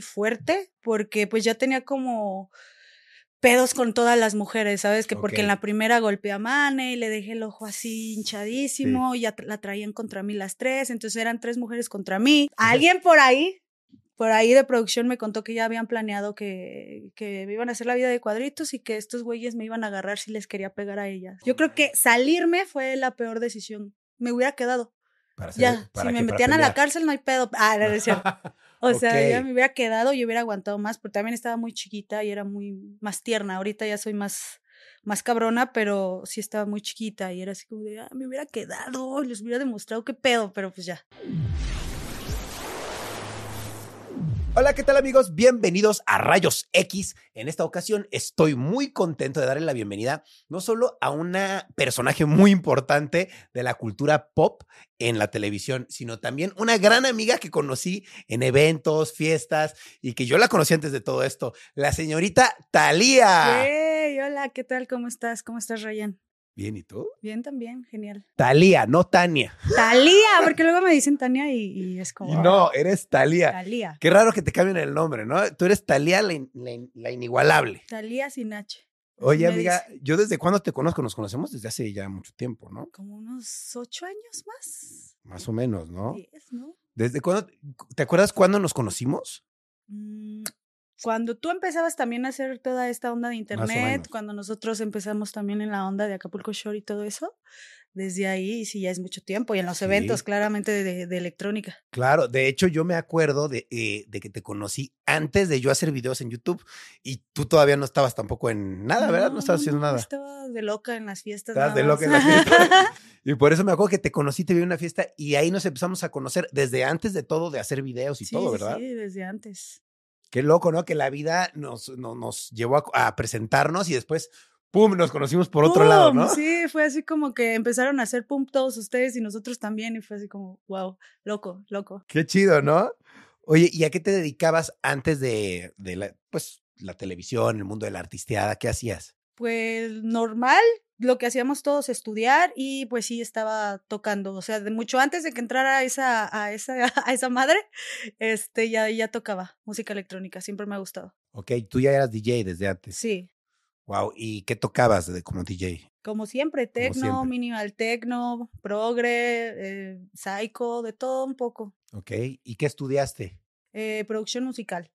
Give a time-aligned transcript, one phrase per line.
[0.00, 2.50] fuerte porque pues ya tenía como
[3.40, 5.06] pedos con todas las mujeres, ¿sabes?
[5.06, 9.14] Que porque en la primera golpeé a Mane y le dejé el ojo así hinchadísimo
[9.14, 12.48] y ya la traían contra mí las tres, entonces eran tres mujeres contra mí.
[12.56, 13.60] Alguien por ahí,
[14.16, 17.72] por ahí de producción me contó que ya habían planeado que, que me iban a
[17.72, 20.48] hacer la vida de cuadritos y que estos güeyes me iban a agarrar si les
[20.48, 21.38] quería pegar a ellas.
[21.44, 23.94] Yo creo que salirme fue la peor decisión.
[24.18, 24.92] Me hubiera quedado.
[25.36, 27.48] Para hacer- Ya, para si me metían a la cárcel no hay pedo.
[27.54, 28.24] Ah, no, no es cierto.
[28.80, 32.22] O sea, ya me hubiera quedado y hubiera aguantado más, porque también estaba muy chiquita
[32.24, 33.56] y era muy más tierna.
[33.56, 34.60] Ahorita ya soy más,
[35.02, 38.46] más cabrona, pero sí estaba muy chiquita y era así como de, ah, me hubiera
[38.46, 41.04] quedado, les hubiera demostrado qué pedo, pero pues ya.
[44.60, 45.36] Hola, ¿qué tal amigos?
[45.36, 47.14] Bienvenidos a Rayos X.
[47.32, 52.24] En esta ocasión estoy muy contento de darle la bienvenida no solo a una personaje
[52.24, 54.64] muy importante de la cultura pop
[54.98, 60.26] en la televisión, sino también una gran amiga que conocí en eventos, fiestas y que
[60.26, 63.62] yo la conocí antes de todo esto, la señorita Talía.
[63.64, 64.88] Hey, hola, ¿qué tal?
[64.88, 65.44] ¿Cómo estás?
[65.44, 66.18] ¿Cómo estás, Ryan?
[66.58, 67.06] Bien, ¿y tú?
[67.22, 68.26] Bien también, genial.
[68.34, 69.56] Talía, no Tania.
[69.76, 72.32] Talía, porque luego me dicen Tania y, y es como.
[72.32, 73.52] Y no, eres Talía.
[73.52, 73.96] Talía.
[74.00, 75.54] Qué raro que te cambien el nombre, ¿no?
[75.54, 77.84] Tú eres Talía la, in- la in- la inigualable.
[77.88, 78.80] Talía sin H.
[79.20, 82.88] Oye, amiga, yo desde cuándo te conozco, nos conocemos desde hace ya mucho tiempo, ¿no?
[82.90, 85.16] Como unos ocho años más.
[85.22, 86.14] Más o menos, ¿no?
[86.14, 86.74] Diez, ¿no?
[86.96, 87.46] ¿Desde cuándo?
[87.94, 89.44] ¿Te acuerdas cuándo nos conocimos?
[89.86, 90.42] Mm,
[91.02, 95.60] Cuando tú empezabas también a hacer toda esta onda de internet, cuando nosotros empezamos también
[95.60, 97.36] en la onda de Acapulco Shore y todo eso,
[97.94, 99.84] desde ahí sí ya es mucho tiempo y en los Sí.
[99.84, 101.76] eventos claramente de, de electrónica.
[101.90, 105.70] Claro, de hecho yo me acuerdo de, eh, de que te conocí antes de yo
[105.70, 106.62] hacer videos en YouTube
[107.02, 109.32] y tú todavía no estabas tampoco en nada, ¿verdad?
[109.32, 109.98] No estabas haciendo nada.
[109.98, 111.56] Estaba de loca en las fiestas.
[111.56, 112.68] Estabas de loca en las fiestas.
[113.24, 115.50] Y por eso me acuerdo que te conocí, te vi en una fiesta y ahí
[115.50, 118.78] nos empezamos a conocer desde antes de todo, de hacer videos y Sí, todo, ¿verdad?
[118.78, 119.82] Sí, desde antes.
[120.30, 120.84] Qué loco, ¿no?
[120.84, 124.30] Que la vida nos, no- nos llevó a, a presentarnos y después,
[124.70, 126.12] ¡pum!, nos conocimos por otro lado.
[126.12, 126.28] ¿no?
[126.28, 130.00] Sí, fue así como que empezaron a hacer pum todos ustedes y nosotros también y
[130.02, 132.04] fue así como, wow, loco, loco.
[132.08, 132.92] Qué chido, ¿no?
[133.42, 137.86] Oye, ¿y a qué te dedicabas antes de, de la, pues, la televisión, el mundo
[137.86, 138.56] de la artisteada?
[138.56, 139.16] ¿Qué hacías?
[139.34, 140.60] Pues normal,
[140.98, 145.22] lo que hacíamos todos estudiar y pues sí estaba tocando, o sea, de mucho antes
[145.22, 146.72] de que entrara a esa, a esa,
[147.06, 147.56] a esa madre,
[148.18, 151.14] este ya, ya tocaba música electrónica, siempre me ha gustado.
[151.32, 152.96] Ok, tú ya eras DJ desde antes.
[152.96, 153.30] Sí,
[153.86, 155.90] Wow, ¿y qué tocabas de, como DJ?
[156.02, 159.54] como siempre, tecno, minimal tecno, progre,
[159.92, 161.74] eh, psycho, de todo un poco.
[161.92, 162.10] Ok,
[162.44, 163.38] ¿y qué estudiaste?
[163.72, 164.90] Eh, producción musical.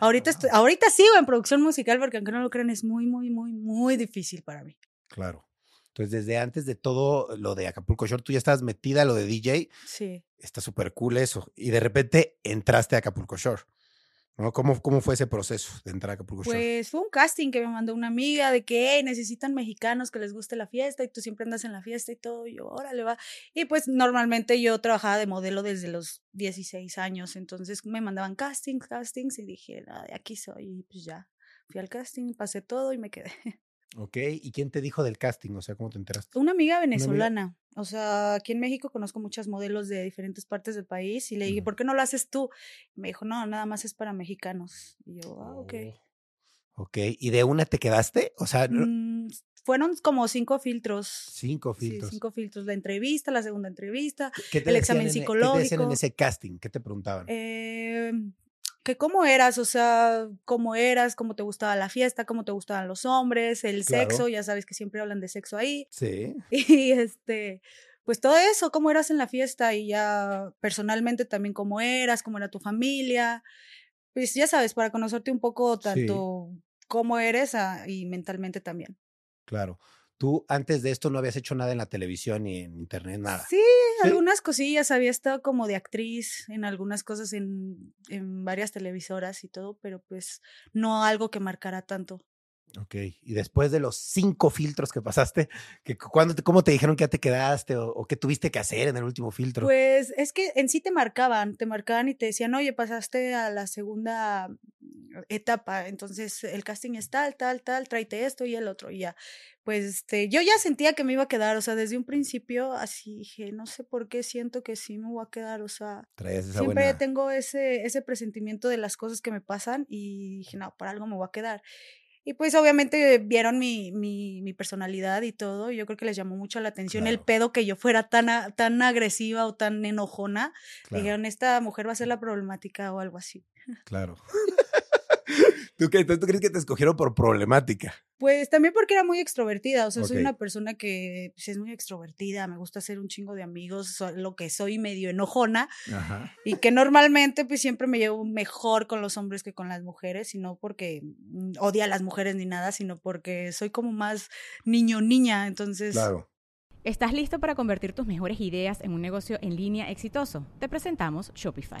[0.00, 3.30] Ahorita, estoy- ahorita sigo en producción musical porque aunque no lo crean es muy, muy,
[3.30, 4.76] muy, muy difícil para mí.
[5.08, 5.48] Claro.
[5.88, 9.14] Entonces, desde antes de todo lo de Acapulco Shore, tú ya estabas metida a lo
[9.14, 9.68] de DJ.
[9.86, 10.22] Sí.
[10.38, 11.50] Está súper cool eso.
[11.56, 13.62] Y de repente entraste a Acapulco Shore.
[14.36, 14.52] ¿no?
[14.52, 16.58] ¿Cómo, ¿Cómo fue ese proceso de entrar a Acapulco Shore?
[16.58, 20.18] Pues fue un casting que me mandó una amiga de que "Hey, necesitan mexicanos que
[20.18, 22.46] les guste la fiesta y tú siempre andas en la fiesta y todo.
[22.46, 23.16] Y yo, órale, va.
[23.54, 28.86] Y pues normalmente yo trabajaba de modelo desde los 16 años, entonces me mandaban castings,
[28.88, 30.80] castings y dije, "Ah, de aquí soy.
[30.80, 31.28] Y pues ya,
[31.70, 33.32] fui al casting, pasé todo y me quedé.
[33.96, 35.52] Ok, ¿y quién te dijo del casting?
[35.56, 36.38] O sea, ¿cómo te enteraste?
[36.38, 37.56] Una amiga venezolana.
[37.76, 41.46] O sea, aquí en México conozco muchas modelos de diferentes partes del país y le
[41.46, 41.62] dije.
[41.62, 42.50] ¿por qué no lo haces tú?
[42.94, 44.96] Y me dijo, no, nada más es para mexicanos.
[45.04, 45.74] Y yo, ah, ok.
[46.74, 48.32] Oh, Ok, ¿y de una te quedaste?
[48.36, 49.28] O sea, no- Mm,
[49.64, 51.06] fueron como cinco filtros.
[51.32, 52.10] cinco filtros.
[52.10, 52.66] Sí, cinco filtros.
[52.66, 54.30] La entrevista, la segunda entrevista.
[54.50, 55.92] ¿Qué te el examen en e- ¿Qué te decían en psicológico.
[55.92, 56.58] ese casting?
[56.58, 57.24] ¿Qué te preguntaban?
[57.28, 58.12] Eh,
[58.86, 62.88] que cómo eras, o sea, cómo eras, cómo te gustaba la fiesta, cómo te gustaban
[62.88, 64.08] los hombres, el Claro.
[64.08, 65.86] sexo, ya sabes que siempre hablan de sexo ahí.
[65.90, 66.34] sí.
[66.50, 67.60] Y este,
[68.04, 72.38] pues todo eso, cómo eras en la fiesta y ya personalmente también cómo eras, cómo
[72.38, 73.42] era tu familia.
[74.14, 75.82] Pues ya sabes, para conocerte un poco Sí.
[75.82, 76.50] tanto
[76.88, 78.96] cómo eres ah, y mentalmente también.
[79.44, 79.78] Claro.
[80.18, 83.44] Tú antes de esto no habías hecho nada en la televisión ni en internet, nada.
[83.48, 84.08] Sí, ¿Sí?
[84.08, 89.48] algunas cosillas, había estado como de actriz en algunas cosas en, en varias televisoras y
[89.48, 90.40] todo, pero pues
[90.72, 92.20] no algo que marcara tanto.
[92.78, 95.48] Ok, y después de los cinco filtros que pasaste,
[95.82, 98.58] que, ¿cuándo te- ¿cómo te dijeron que ya te quedaste o, o qué tuviste que
[98.58, 99.66] hacer en el último filtro?
[99.66, 103.50] Pues es que en sí te marcaban, te marcaban y te decían, oye, pasaste a
[103.50, 104.48] la segunda
[105.28, 109.16] etapa, entonces el casting es tal, tal, tal, tráete esto y el otro, y ya.
[109.64, 112.72] Pues este, yo ya sentía que me iba a quedar, o sea, desde un principio
[112.72, 116.08] así dije, no sé por qué siento que sí me voy a quedar, o sea,
[116.52, 116.98] siempre buena...
[116.98, 121.06] tengo ese, ese presentimiento de las cosas que me pasan y dije, no, para algo
[121.06, 121.62] me voy a quedar.
[122.28, 125.70] Y pues obviamente vieron mi, mi, mi personalidad y todo.
[125.70, 128.28] y Yo creo que les llamó mucho la atención el pedo que yo fuera tan,
[128.28, 130.52] a- tan agresiva o tan enojona.
[130.88, 133.44] Claro, Dijeron, esta mujer va a ser la problemática o algo así.
[133.84, 134.16] claro.
[135.78, 137.94] ¿Tú, qué, tú, tú crees que te escogieron por problemática?
[138.18, 141.70] Pues también porque era muy extrovertida, o sea, soy una persona que pues, es muy
[141.70, 146.32] extrovertida, me gusta hacer un chingo de amigos, so- lo que soy medio enojona Ajá.
[146.46, 150.34] y que normalmente pues siempre me llevo mejor con los hombres que con las mujeres,
[150.34, 154.30] y no porque mm, odie a las mujeres ni nada, sino porque soy como más
[154.64, 156.30] niño niña, entonces Claro.
[156.84, 160.46] ¿Estás listo para convertir tus mejores ideas en un negocio en línea exitoso?
[160.60, 161.80] Te presentamos Shopify.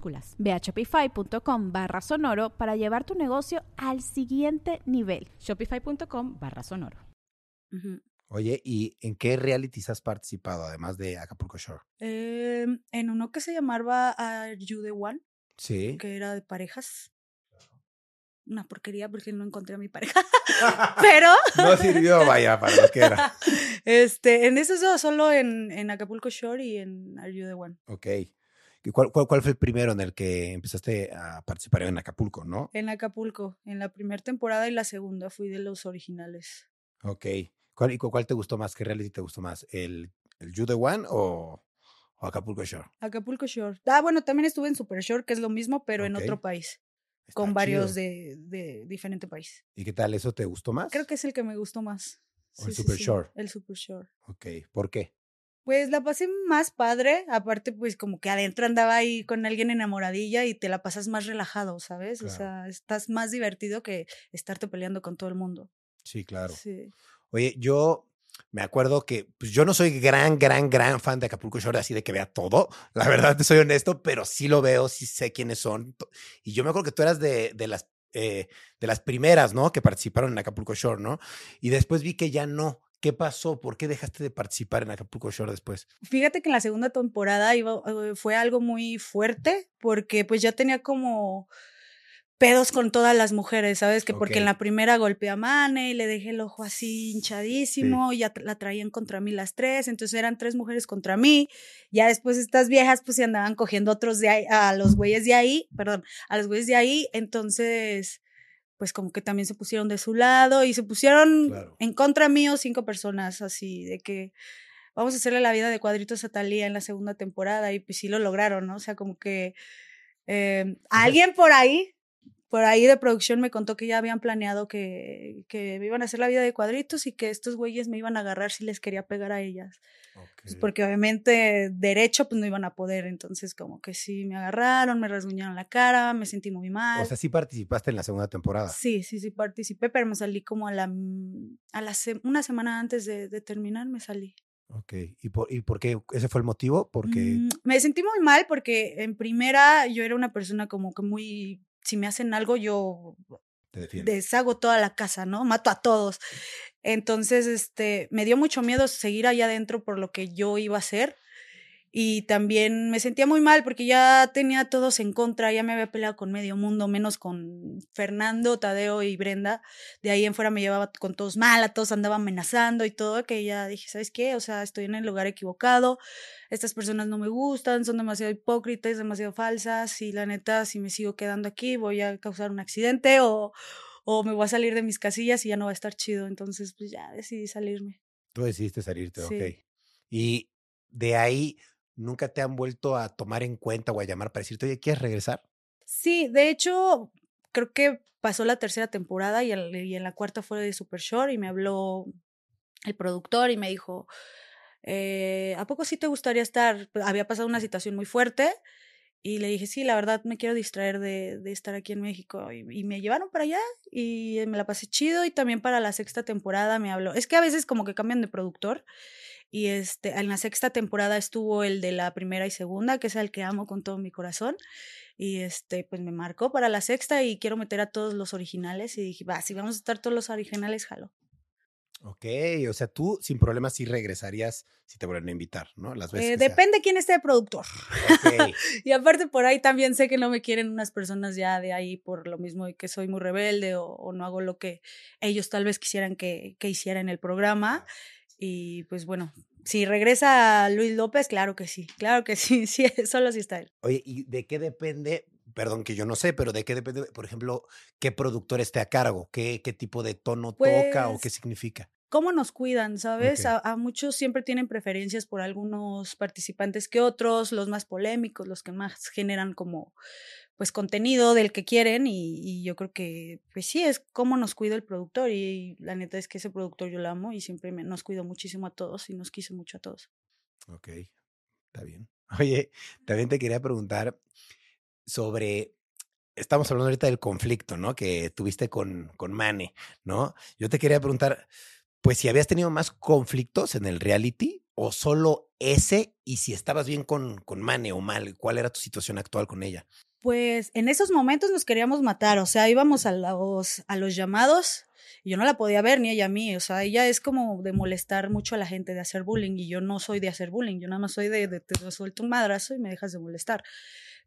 [0.37, 5.29] Ve a shopify.com barra sonoro para llevar tu negocio al siguiente nivel.
[5.39, 6.97] Shopify.com barra sonoro.
[8.27, 11.81] Oye, ¿y en qué realities has participado además de Acapulco Shore?
[11.99, 15.19] Eh, en uno que se llamaba Are You the One,
[15.57, 15.97] Sí.
[15.97, 17.11] que era de parejas.
[18.45, 20.19] Una porquería porque no encontré a mi pareja.
[21.01, 21.27] Pero,
[21.57, 23.33] no sirvió, vaya, para lo que era.
[23.85, 27.77] este, en esos dos, solo en, en Acapulco Shore y en Are You the One.
[27.85, 28.07] Ok.
[28.83, 32.43] ¿Y cuál, cuál, cuál fue el primero en el que empezaste a participar en Acapulco,
[32.45, 32.69] no?
[32.73, 36.67] En Acapulco, en la primera temporada y la segunda fui de los originales.
[37.03, 37.25] Ok.
[37.75, 38.73] ¿Cuál, y cu- cuál te gustó más?
[38.75, 39.65] ¿Qué reality te gustó más?
[39.69, 41.63] ¿El, el You the One o,
[42.17, 42.89] o Acapulco Shore?
[42.99, 43.79] Acapulco Shore.
[43.85, 46.81] Ah, bueno, también estuve en Super Shore, que es lo mismo, pero en otro país,
[47.27, 49.63] Está con varios de, de diferente país.
[49.75, 50.13] ¿Y qué tal?
[50.15, 50.91] ¿Eso te gustó más?
[50.91, 52.19] Creo que es el que me gustó más.
[52.57, 53.29] ¿O el Super Shore?
[53.35, 54.09] El Super Shore.
[54.23, 54.45] Ok.
[54.71, 55.13] ¿Por qué?
[55.63, 60.45] Pues la pasé más padre, aparte pues como que adentro andaba ahí con alguien enamoradilla
[60.45, 62.23] y te la pasas más relajado, ¿sabes?
[62.23, 65.69] O sea, estás más divertido que estarte peleando con todo el mundo.
[66.03, 66.53] Sí, claro.
[66.55, 66.93] Sí.
[67.29, 68.07] Oye, yo
[68.51, 71.93] me acuerdo que pues, yo no soy gran, gran, gran fan de Acapulco Shore, así
[71.93, 72.69] de que vea todo.
[72.93, 75.95] La verdad, te soy honesto, pero sí lo veo, sí sé quiénes son.
[76.43, 78.47] Y yo me acuerdo que tú eras de, de las, eh,
[78.79, 79.71] de las primeras, ¿no?
[79.71, 81.19] Que participaron en Acapulco Shore, ¿no?
[81.59, 82.81] Y después vi que ya no.
[83.01, 83.59] ¿Qué pasó?
[83.59, 85.87] ¿Por qué dejaste de participar en Acapulco Shore después?
[86.03, 90.51] Fíjate que en la segunda temporada iba, eh, fue algo muy fuerte porque pues ya
[90.51, 91.49] tenía como
[92.37, 94.03] pedos con todas las mujeres, ¿sabes?
[94.03, 98.13] Que porque en la primera golpeé a Mane y le dejé el ojo así hinchadísimo,
[98.13, 101.49] ya tra- la traían contra mí las tres, entonces eran tres mujeres contra mí.
[101.91, 105.35] Ya después estas viejas pues se andaban cogiendo otros de ahí, a los güeyes de
[105.35, 108.21] ahí, perdón, a los güeyes de ahí, entonces
[108.81, 111.75] pues como que también se pusieron de su lado y se pusieron Claro.
[111.77, 114.33] en contra mío cinco personas así de que
[114.95, 117.99] vamos a hacerle la vida de cuadritos a Talía en la segunda temporada y pues
[117.99, 118.77] sí lo lograron, ¿no?
[118.77, 119.53] O sea, como que
[120.25, 121.93] eh, alguien por ahí,
[122.51, 126.05] por ahí de producción me contó que ya habían planeado que, que me iban a
[126.05, 128.81] hacer la vida de cuadritos y que estos güeyes me iban a agarrar si les
[128.81, 129.79] quería pegar a ellas.
[130.43, 134.99] Pues porque obviamente derecho pues no iban a poder, entonces como que sí me agarraron,
[134.99, 137.01] me rasguñaron la cara, me sentí muy mal.
[137.01, 138.67] O sea, sí participaste en la segunda temporada.
[138.67, 140.91] Sí, sí, sí participé, pero me salí como a la,
[141.71, 141.93] a la
[142.23, 144.35] una semana antes de, de terminar, me salí.
[144.73, 144.93] Ok.
[145.21, 145.97] ¿Y por, ¿Y por qué?
[146.11, 146.89] ¿Ese fue el motivo?
[146.91, 147.19] Porque.
[147.19, 151.61] Mm, me sentí muy mal porque en primera yo era una persona como que muy,
[151.91, 153.17] si me hacen algo yo
[153.73, 155.43] deshago toda la casa, ¿no?
[155.43, 156.19] Mato a todos.
[156.83, 160.79] Entonces, este, me dio mucho miedo seguir allá adentro por lo que yo iba a
[160.79, 161.17] hacer.
[161.93, 165.91] Y también me sentía muy mal porque ya tenía todos en contra, ya me había
[165.91, 169.61] peleado con medio mundo, menos con Fernando, Tadeo y Brenda.
[170.01, 173.25] De ahí en fuera me llevaba con todos mal, a todos andaba amenazando y todo,
[173.25, 174.35] que ya dije, ¿sabes qué?
[174.35, 175.97] O sea, estoy en el lugar equivocado,
[176.49, 180.89] estas personas no me gustan, son demasiado hipócritas, demasiado falsas y la neta, si me
[180.89, 183.51] sigo quedando aquí voy a causar un accidente o,
[184.05, 186.27] o me voy a salir de mis casillas y ya no va a estar chido.
[186.27, 188.01] Entonces, pues ya decidí salirme.
[188.31, 189.43] Tú decidiste salirte, ok.
[190.09, 190.49] Y
[190.89, 191.57] de ahí
[192.01, 195.01] nunca te han vuelto a tomar en cuenta o a llamar para decirte, oye, ¿quieres
[195.01, 195.43] regresar?
[195.85, 197.11] Sí, de hecho,
[197.51, 201.37] creo que pasó la tercera temporada y, en la cuarta fue de Super Short y
[201.37, 202.05] me habló
[202.85, 204.07] el productor y me dijo,
[204.83, 206.89] eh, ¿a poco sí te gustaría estar?
[206.93, 208.53] Pues, había pasado una situación muy fuerte
[209.23, 212.51] y le dije, sí, la verdad me quiero distraer de, de estar aquí en México.
[212.51, 213.59] Y, y, me llevaron para allá
[213.91, 215.25] y me la pasé chido.
[215.25, 217.13] Y también para la sexta temporada me habló.
[217.13, 218.83] Es que a veces como que cambian de productor
[219.51, 223.17] y este, en la sexta temporada estuvo el de la primera y segunda, que es
[223.17, 224.55] el que amo con todo mi corazón.
[225.17, 228.97] Y este, pues me marcó para la sexta y quiero meter a todos los originales.
[228.97, 231.11] Y dije, va, si vamos a estar todos los originales, jalo.
[232.03, 232.25] Ok,
[232.67, 235.93] o sea, tú sin problemas sí regresarías si te vuelven a invitar, ¿no?
[235.93, 236.31] Las veces.
[236.31, 237.65] Eh, depende quién esté de productor.
[238.25, 238.53] Okay.
[238.83, 241.97] y aparte por ahí también sé que no me quieren unas personas ya de ahí
[241.97, 244.81] por lo mismo de que soy muy rebelde o, o no hago lo que
[245.19, 247.85] ellos tal vez quisieran que, que hiciera en el programa.
[248.43, 249.31] Y pues bueno,
[249.63, 253.71] si regresa Luis López, claro que sí, claro que sí, sí, solo si está él.
[253.81, 255.27] Oye, ¿y de qué depende?
[255.53, 257.67] Perdón que yo no sé, pero ¿de qué depende, por ejemplo,
[257.99, 259.29] qué productor esté a cargo?
[259.31, 261.91] ¿Qué, qué tipo de tono toca o qué pues significa?
[262.11, 263.45] Cómo nos cuidan, ¿sabes?
[263.45, 268.63] A, a, muchos siempre tienen preferencias por algunos participantes que otros, los más polémicos, los
[268.63, 269.93] que más generan como
[270.57, 274.75] pues contenido del que quieren y, yo creo que pues sí es cómo nos cuida
[274.75, 277.85] el productor y, la neta es que ese productor yo lo amo y siempre me,
[277.85, 280.11] nos cuido muchísimo a todos y nos quiso mucho a todos.
[280.67, 280.89] Ok,
[281.65, 282.09] está bien.
[282.39, 282.71] Oye,
[283.05, 284.19] también te quería preguntar
[285.05, 285.73] sobre
[286.35, 287.95] estamos hablando ahorita del conflicto, ¿no?
[287.95, 290.35] Que tuviste con, con Mane, ¿no?
[290.59, 291.47] Yo te quería preguntar,
[292.01, 296.87] pues si habías tenido más conflictos en el reality o solo ese y si estabas
[296.87, 299.85] bien con, con Mane o mal, ¿cuál era tu situación actual con ella?
[300.21, 304.85] Pues en esos momentos nos queríamos matar, o sea, íbamos a los, a los llamados
[305.23, 307.61] y yo no la podía ver ni ella a mí, o sea, ella es como
[307.61, 310.51] de molestar mucho a la gente, de hacer bullying y yo no soy de hacer
[310.51, 313.19] bullying, yo nada más soy de, de te suelto un madrazo y me dejas de
[313.19, 313.63] molestar.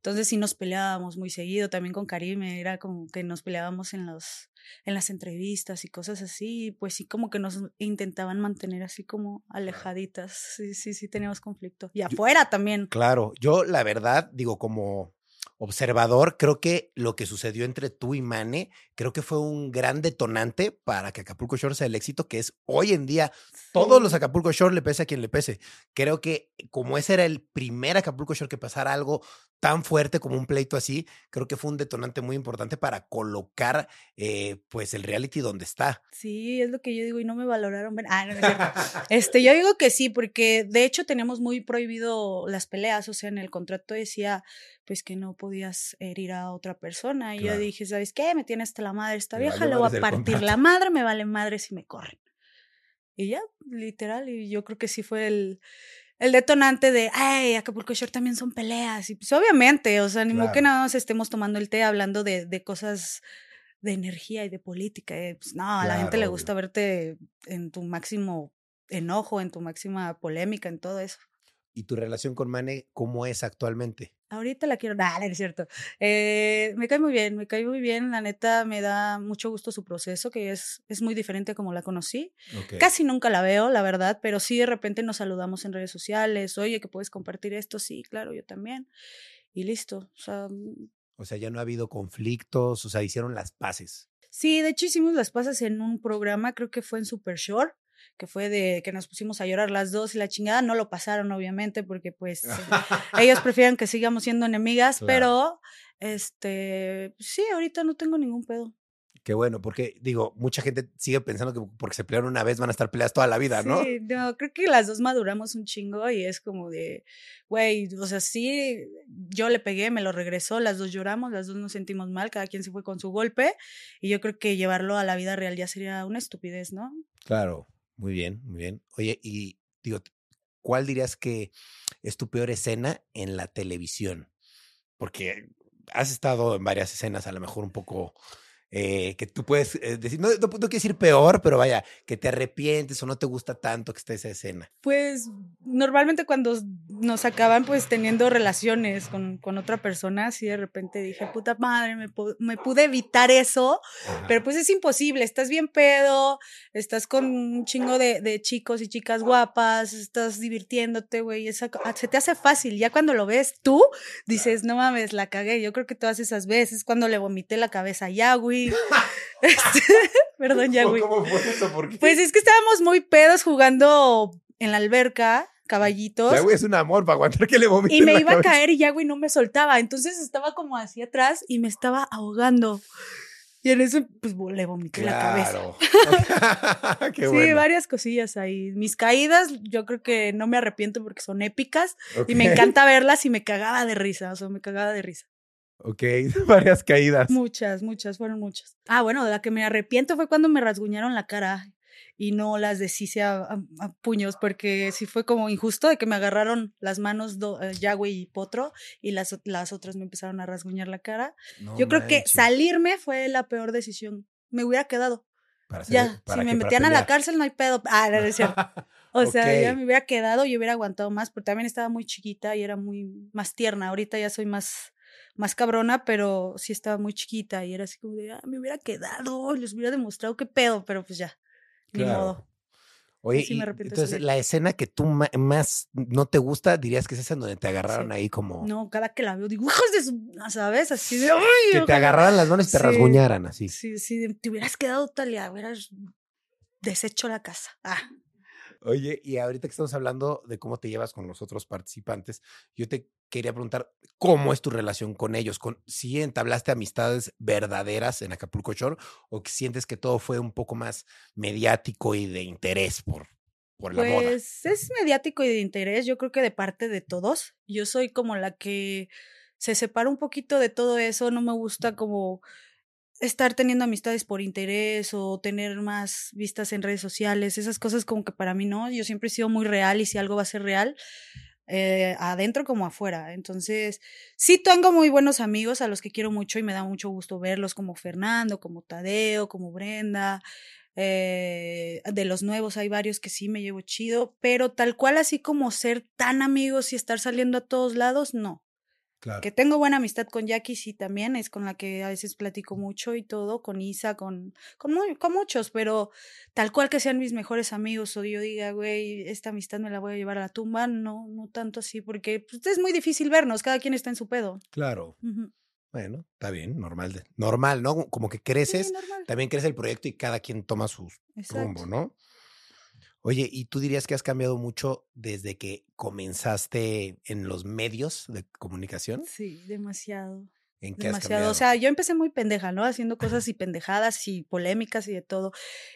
[0.05, 4.05] Entonces sí nos peleábamos muy seguido, también con Karime, era como que nos peleábamos en
[4.05, 4.51] los
[4.85, 9.43] en las entrevistas y cosas así, pues sí como que nos intentaban mantener así como
[9.49, 10.33] alejaditas.
[10.57, 11.91] Sí, sí, sí teníamos conflicto.
[11.95, 12.87] Y afuera también.
[12.89, 15.15] Claro, yo la verdad digo como
[15.59, 20.03] observador, creo que lo que sucedió entre tú y Mane, creo que fue un gran
[20.03, 23.33] detonante para que Acapulco Shore sea el éxito que es hoy en día.
[23.73, 25.61] Todos los Acapulco Shore le pese a quien le pese.
[25.95, 29.23] Creo que como ese era el primer Acapulco Shore que pasara algo
[29.61, 33.89] tan fuerte como un pleito así, creo que fue un detonante muy importante para colocar
[34.17, 36.03] eh, pues el reality donde está.
[36.13, 37.97] Sí, es lo que yo digo y no me valoraron.
[38.11, 38.35] Ah, no,
[39.09, 43.31] este, yo digo que sí, porque de hecho tenemos muy prohibido las peleas, o sea,
[43.31, 44.45] en el contrato decía
[44.85, 47.37] pues que no podías herir a otra persona.
[47.37, 48.35] Y yo dije, ¿sabes qué?
[48.35, 51.25] Me tiene hasta la madre esta vieja, le voy a partir la madre, me vale
[51.25, 52.21] madre si me corren.
[53.17, 55.61] Y ya, literal, y yo creo que sí fue el,
[56.19, 59.09] el detonante de, ay, Acapulco Shore también son peleas.
[59.11, 62.25] Y pues obviamente, o sea, ni modo que nada más estemos tomando el té hablando
[62.25, 63.23] de, de cosas
[63.81, 65.15] de energía y de política.
[65.39, 68.53] pues no, a la gente le gusta verte en tu máximo
[68.89, 71.19] enojo, en tu máxima polémica, en todo eso.
[71.75, 74.15] ¿Y tu relación con Mane cómo es actualmente?
[74.35, 75.67] Ahorita la quiero, dale, es cierto.
[76.01, 78.11] Eh, me cae muy bien, me cae muy bien.
[78.11, 81.73] La neta me da mucho gusto su proceso, que es, es muy diferente a como
[81.73, 82.33] la conocí.
[82.79, 86.59] Casi nunca la veo, la verdad, pero sí de repente nos saludamos en redes sociales.
[86.59, 88.89] Oye, que puedes compartir esto, sí, claro, yo también.
[89.53, 89.99] Y listo.
[89.99, 90.91] O sea, mm.
[91.17, 94.11] o sea, ya no ha habido conflictos, o sea, hicieron las paces.
[94.31, 97.73] Sí, de hecho hicimos las paces en un programa, creo que fue en Super Shore
[98.17, 100.91] que fue de que nos pusimos a llorar las dos y la chingada, no lo
[100.91, 102.47] pasaron obviamente porque pues
[103.19, 105.61] ellos prefieren que sigamos siendo enemigas, pero
[106.01, 108.75] este, sí, ahorita no tengo ningún pedo.
[109.25, 112.69] Qué bueno, porque digo, mucha gente sigue pensando que porque se pelearon una vez van
[112.69, 113.83] a estar peleadas toda la vida, ¿no?
[113.83, 117.07] Sí, no, creo que las dos maduramos un chingo y es como de,
[117.49, 121.57] güey, o sea, sí, yo le pegué, me lo regresó, las dos lloramos, las dos
[121.57, 123.55] nos sentimos mal, cada quien se fue con su golpe
[124.03, 126.93] y yo creo que llevarlo a la vida real ya sería una estupidez, ¿no?
[127.25, 127.67] Claro.
[127.97, 128.83] Muy bien, muy bien.
[128.97, 130.01] Oye, y digo,
[130.63, 131.53] ¿cuál dirías que
[132.03, 134.31] es tu peor escena en la televisión?
[134.97, 135.51] Porque
[135.93, 138.15] has estado en varias escenas, a lo mejor un poco
[138.77, 142.27] eh, que tú puedes eh, decir, no, no, quiero decir peor, pero vaya, que te
[142.27, 144.69] arrepientes o no te gusta tanto que esté esa escena.
[144.81, 151.01] Pues normalmente cuando nos acaban pues teniendo relaciones con, con otra persona, así de repente
[151.03, 152.07] dije, puta madre, me,
[152.41, 153.81] me pude evitar eso,
[154.27, 156.41] pero pues es imposible, estás bien pedo,
[156.73, 161.69] estás con un chingo de, de chicos y chicas guapas, estás divirtiéndote, güey, se
[162.09, 163.81] te hace fácil, ya cuando lo ves tú,
[164.27, 167.69] dices, no mames, la cagué, yo creo que todas esas veces, cuando le vomité la
[167.69, 168.11] cabeza a
[169.43, 169.83] Este,
[170.39, 171.01] perdón, Yahweh.
[171.01, 171.71] ¿Cómo fue eso?
[172.01, 176.33] Pues es que estábamos muy pedos jugando en la alberca caballitos.
[176.33, 178.71] Ya, güey, es un amor para aguantar que le vomite Y me iba a caer
[178.71, 179.79] y ya, güey, no me soltaba.
[179.79, 182.81] Entonces estaba como hacia atrás y me estaba ahogando.
[183.63, 185.59] Y en eso, pues, le vomité la cabeza.
[187.15, 188.73] Qué sí, varias cosillas ahí.
[188.73, 191.97] Mis caídas, yo creo que no me arrepiento porque son épicas.
[192.29, 194.33] Y me encanta verlas y me cagaba de risa.
[194.33, 195.27] O sea, me cagaba de risa.
[195.79, 196.03] Ok,
[196.47, 197.31] varias caídas.
[197.31, 198.77] Muchas, muchas, fueron muchas.
[198.87, 201.73] Ah, bueno, de la que me arrepiento fue cuando me rasguñaron la cara
[202.17, 203.61] y no las deshice a,
[204.01, 208.27] puños, porque sí fue como injusto de que me agarraron las manos eh, Yahweh y
[208.27, 211.35] Potro y las, las otras me empezaron a rasguñar la cara.
[211.77, 214.27] Yo creo que salirme fue la peor decisión.
[214.51, 215.27] Me hubiera quedado.
[215.89, 217.83] ya, si me metían a la cárcel no hay pedo.
[217.87, 218.55] Ah, no, es cierto.
[219.17, 222.57] O sea, ya me hubiera quedado y hubiera aguantado más, porque también estaba muy chiquita
[222.57, 223.91] y era muy más tierna.
[223.91, 224.93] Ahorita ya soy más
[225.37, 228.79] más cabrona, pero sí estaba muy chiquita y era así como de, ah, me hubiera
[228.79, 231.37] quedado, les hubiera demostrado qué pedo, pero pues ya.
[231.93, 232.47] Claro.
[233.27, 237.41] Oye, entonces la escena que tú más no te gusta, dirías que es esa en
[237.41, 238.67] donde te agarraron ahí como.
[238.67, 240.51] No, cada que la veo digo, hijos de su.
[240.51, 240.93] ¿Sabes?
[240.93, 241.31] Así de.
[241.73, 243.71] que te agarraran las manos y te rasguñaran así.
[243.71, 245.89] Sí, sí, te hubieras quedado tal y hubieras
[246.83, 247.71] deshecho la casa.
[247.83, 248.11] Ah.
[248.85, 252.43] Oye, y ahorita que estamos hablando de cómo te llevas con los otros participantes,
[252.77, 258.21] yo te quería preguntar cómo es tu relación con ellos, con si entablaste amistades verdaderas
[258.21, 258.97] en Acapulco Shore
[259.31, 263.27] o que sientes que todo fue un poco más mediático y de interés por,
[263.79, 264.29] por la moda.
[264.29, 267.55] Pues es mediático y de interés, yo creo que de parte de todos.
[267.67, 269.09] Yo soy como la que
[269.57, 272.43] se separa un poquito de todo eso, no me gusta como
[273.21, 278.25] estar teniendo amistades por interés o tener más vistas en redes sociales, esas cosas como
[278.25, 280.47] que para mí no, yo siempre he sido muy real y si algo va a
[280.47, 280.97] ser real,
[281.67, 283.33] eh, adentro como afuera.
[283.33, 284.01] Entonces,
[284.37, 287.39] sí tengo muy buenos amigos a los que quiero mucho y me da mucho gusto
[287.39, 290.43] verlos como Fernando, como Tadeo, como Brenda.
[290.97, 295.41] Eh, de los nuevos hay varios que sí me llevo chido, pero tal cual así
[295.41, 298.64] como ser tan amigos y estar saliendo a todos lados, no.
[299.41, 302.77] Que tengo buena amistad con Jackie, sí, también, es con la que a veces platico
[302.77, 306.11] mucho y todo, con Isa, con, con, con muchos, pero
[306.53, 309.99] tal cual que sean mis mejores amigos o yo diga, güey, esta amistad me la
[309.99, 313.31] voy a llevar a la tumba, no, no tanto así, porque pues, es muy difícil
[313.31, 314.61] vernos, cada quien está en su pedo.
[314.71, 315.17] Claro.
[315.93, 317.25] Bueno, está bien, normal.
[317.37, 318.09] normal, ¿no?
[318.11, 318.93] Como que creces,
[319.27, 321.09] también crece el proyecto y cada quien toma su
[321.51, 322.15] rumbo, ¿no?
[323.27, 328.45] Oye, ¿y tú dirías que has cambiado mucho desde que comenzaste en los medios de
[328.59, 329.25] comunicación?
[329.27, 330.47] Sí, demasiado.
[330.83, 331.51] ¿En qué demasiado.
[331.51, 332.85] o sea, yo empecé muy pendeja, ¿no?
[332.85, 335.53] Haciendo cosas y pendejadas y polémicas y de todo.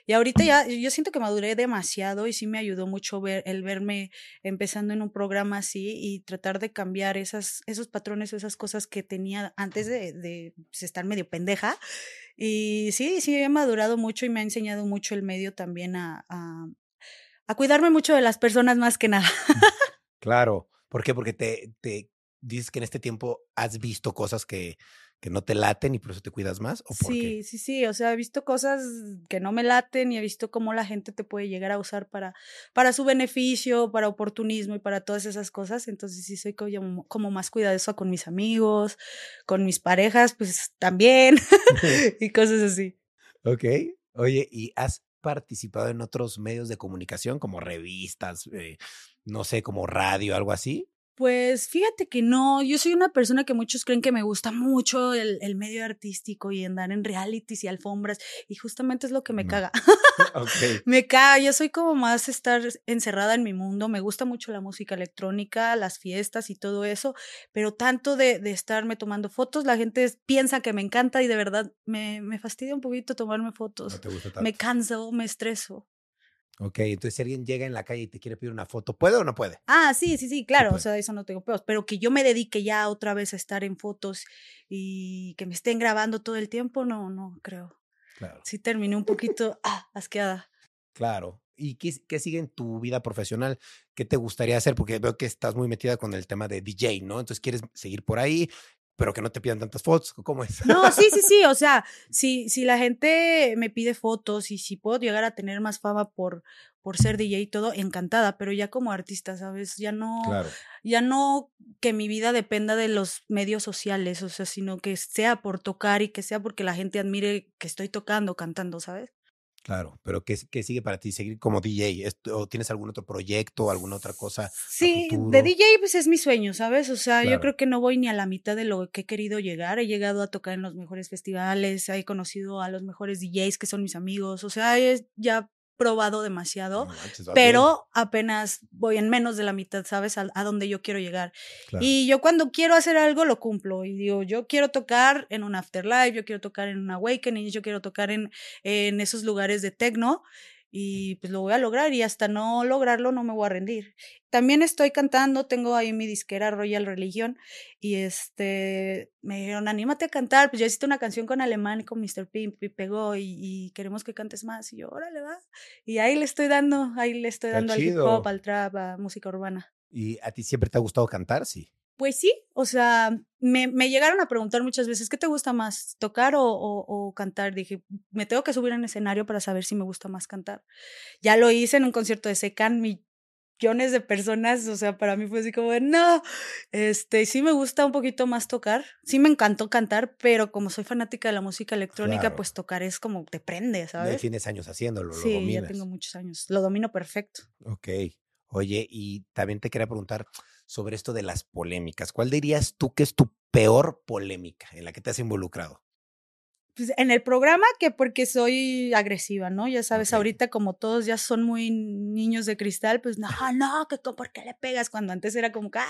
[0.06, 3.62] Y ahorita ya, yo siento que maduré demasiado y sí me ayudó mucho ver, el
[3.62, 4.10] verme
[4.42, 8.86] empezando en un programa así y tratar de cambiar esas, esos patrones o esas cosas
[8.86, 11.76] que tenía antes de, de pues, estar medio pendeja.
[12.38, 16.24] Y sí, sí, he madurado mucho y me ha enseñado mucho el medio también a,
[16.30, 16.68] a
[17.54, 19.28] cuidarme mucho de las personas más que nada.
[20.20, 20.68] claro.
[20.88, 21.14] ¿Por qué?
[21.14, 24.78] Porque te, te dices que en este tiempo has visto cosas que,
[25.20, 26.82] que no te laten y por eso te cuidas más.
[26.86, 27.86] ¿o por sí, sí, sí.
[27.86, 28.82] O sea, he visto cosas
[29.28, 32.08] que no me laten y he visto cómo la gente te puede llegar a usar
[32.08, 32.34] para,
[32.72, 35.88] para su beneficio, para oportunismo y para todas esas cosas.
[35.88, 38.96] Entonces sí soy como, como más cuidadosa con mis amigos,
[39.44, 41.36] con mis parejas, pues también.
[42.20, 42.96] y cosas así.
[43.44, 43.64] Ok.
[44.14, 48.78] Oye, ¿y has participado en otros medios de comunicación como revistas, eh,
[49.24, 50.88] no sé, como radio, algo así?
[51.18, 55.14] Pues fíjate que no, yo soy una persona que muchos creen que me gusta mucho
[55.14, 59.32] el, el medio artístico y andar en realities y alfombras y justamente es lo que
[59.32, 59.72] me caga.
[60.84, 64.60] me caga, yo soy como más estar encerrada en mi mundo, me gusta mucho la
[64.60, 67.16] música electrónica, las fiestas y todo eso,
[67.50, 71.34] pero tanto de, de estarme tomando fotos, la gente piensa que me encanta y de
[71.34, 74.00] verdad me, me fastidia un poquito tomarme fotos.
[74.40, 75.88] Me canso, me estreso.
[76.60, 79.16] Ok, entonces si alguien llega en la calle y te quiere pedir una foto, ¿puede
[79.16, 79.60] o no puede?
[79.66, 82.24] Ah, sí, sí, sí, claro, o sea, eso no tengo peos, pero que yo me
[82.24, 84.24] dedique ya otra vez a estar en fotos
[84.68, 87.78] y que me estén grabando todo el tiempo, no, no creo.
[88.18, 88.40] Claro.
[88.44, 90.50] Sí terminé un poquito ah, asqueada.
[90.92, 91.40] Claro.
[91.54, 93.58] ¿Y qué, qué, sigue en tu vida profesional?
[93.94, 94.74] ¿Qué te gustaría hacer?
[94.74, 97.20] Porque veo que estás muy metida con el tema de DJ, ¿no?
[97.20, 98.48] Entonces, ¿quieres seguir por ahí?
[98.98, 100.66] Pero que no te pidan tantas fotos, ¿cómo es?
[100.66, 104.76] No, sí, sí, sí, o sea, si, si la gente me pide fotos y si
[104.76, 106.42] puedo llegar a tener más fama por,
[106.82, 109.76] por ser DJ y todo, encantada, pero ya como artista, ¿sabes?
[109.76, 110.20] Ya no,
[110.82, 115.42] ya no que mi vida dependa de los medios sociales, o sea, sino que sea
[115.42, 119.12] por tocar y que sea porque la gente admire que estoy tocando, cantando, ¿sabes?
[119.68, 121.12] Claro, pero ¿qué, ¿qué, sigue para ti?
[121.12, 122.08] ¿Seguir como DJ?
[122.32, 124.50] ¿O tienes algún otro proyecto o alguna otra cosa?
[124.66, 126.88] Sí, de DJ pues es mi sueño, ¿sabes?
[126.88, 129.04] O sea, yo creo que no voy ni a la mitad de lo que he
[129.04, 129.78] querido llegar.
[129.78, 133.66] He llegado a tocar en los mejores festivales, he conocido a los mejores DJs que
[133.66, 134.78] son mis amigos, o sea,
[135.16, 136.88] ya probado demasiado,
[137.34, 140.18] pero apenas voy en menos de la mitad, ¿sabes?
[140.18, 141.32] A, donde yo quiero llegar.
[141.80, 145.54] Y yo cuando quiero hacer algo lo cumplo y digo, yo quiero tocar en un
[145.54, 148.30] afterlife, yo quiero tocar en un awakening, yo quiero tocar en,
[148.64, 150.22] en esos lugares de techno
[150.70, 153.94] y pues lo voy a lograr y hasta no lograrlo no me voy a rendir.
[154.30, 157.38] También estoy cantando, tengo ahí mi disquera Royal Religion
[157.80, 161.84] y este me dijeron, anímate a cantar, pues yo hice una canción con Alemán y
[161.84, 162.28] con Mr.
[162.30, 165.38] Pimp y pegó y, queremos que cantes más y yo, órale va.
[165.84, 168.96] Y ahí le estoy dando, ahí le estoy dando al hip hop, al trap, a
[168.98, 169.72] música urbana.
[169.90, 171.46] ¿Y a ti siempre te ha gustado cantar?
[171.46, 171.72] Sí.
[171.98, 175.96] Pues sí, o sea, me, me, llegaron a preguntar muchas veces, ¿qué te gusta más,
[175.98, 177.56] tocar o, o, cantar?
[177.56, 177.82] Dije,
[178.12, 180.62] me tengo que subir en escenario para saber si me gusta más cantar.
[181.22, 185.26] Ya lo hice en un concierto de Secan, millones de personas, o sea, para mí
[185.26, 186.22] fue así como, no,
[186.70, 190.84] este, sí me gusta un poquito más tocar, sí me encantó cantar, pero como soy
[190.84, 194.12] fanática de la música electrónica, pues tocar es como te prende, ¿sabes?
[194.12, 197.42] Ya tienes años haciéndolo, lo sí, ya tengo muchos años, lo domino perfecto.
[197.64, 197.88] Ok,
[198.50, 200.26] oye, y también te quería preguntar
[200.68, 202.12] sobre esto de las polémicas.
[202.12, 205.82] ¿Cuál dirías tú que es tu peor polémica en la que te has involucrado?
[206.76, 209.66] Pues en el programa que porque soy agresiva, ¿no?
[209.66, 213.96] Ya sabes, ahorita como todos ya son muy niños de cristal, pues no, no, que
[213.98, 214.90] ¿por qué le pegas?
[214.90, 215.80] Cuando antes era como que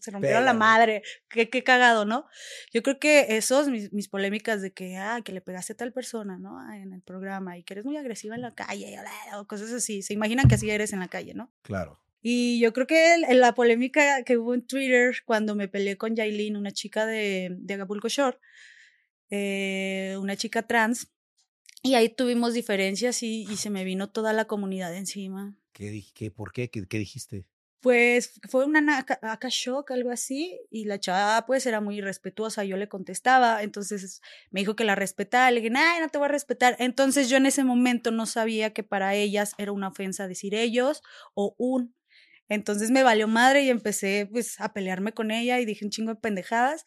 [0.00, 2.26] se rompieron la madre, qué, qué cagado, ¿no?
[2.72, 5.92] Yo creo que esos, mis, mis, polémicas de que, ah, que le pegaste a tal
[5.92, 6.72] persona, ¿no?
[6.72, 8.96] En el programa y que eres muy agresiva en la calle,
[9.36, 11.52] o cosas así, se imaginan que así eres en la calle, ¿no?
[11.62, 12.00] Claro.
[12.20, 16.16] Y yo creo que en la polémica que hubo en Twitter cuando me peleé con
[16.16, 18.38] Yailin, una chica de, de Acapulco Shore,
[19.30, 21.08] eh, una chica trans,
[21.82, 25.56] y ahí tuvimos diferencias y, y, se me vino toda la comunidad encima.
[25.72, 26.70] ¿Qué, qué por qué?
[26.70, 27.46] ¿Qué, qué dijiste?
[27.80, 32.76] Pues fue una acá shock, algo así, y la chava pues era muy respetuosa, yo
[32.76, 36.28] le contestaba, entonces me dijo que la respetara, le dije, ay, no te voy a
[36.28, 36.74] respetar.
[36.80, 41.02] Entonces yo en ese momento no sabía que para ellas era una ofensa decir ellos
[41.34, 41.94] o un,
[42.48, 46.14] entonces me valió madre y empecé pues a pelearme con ella y dije un chingo
[46.14, 46.84] de pendejadas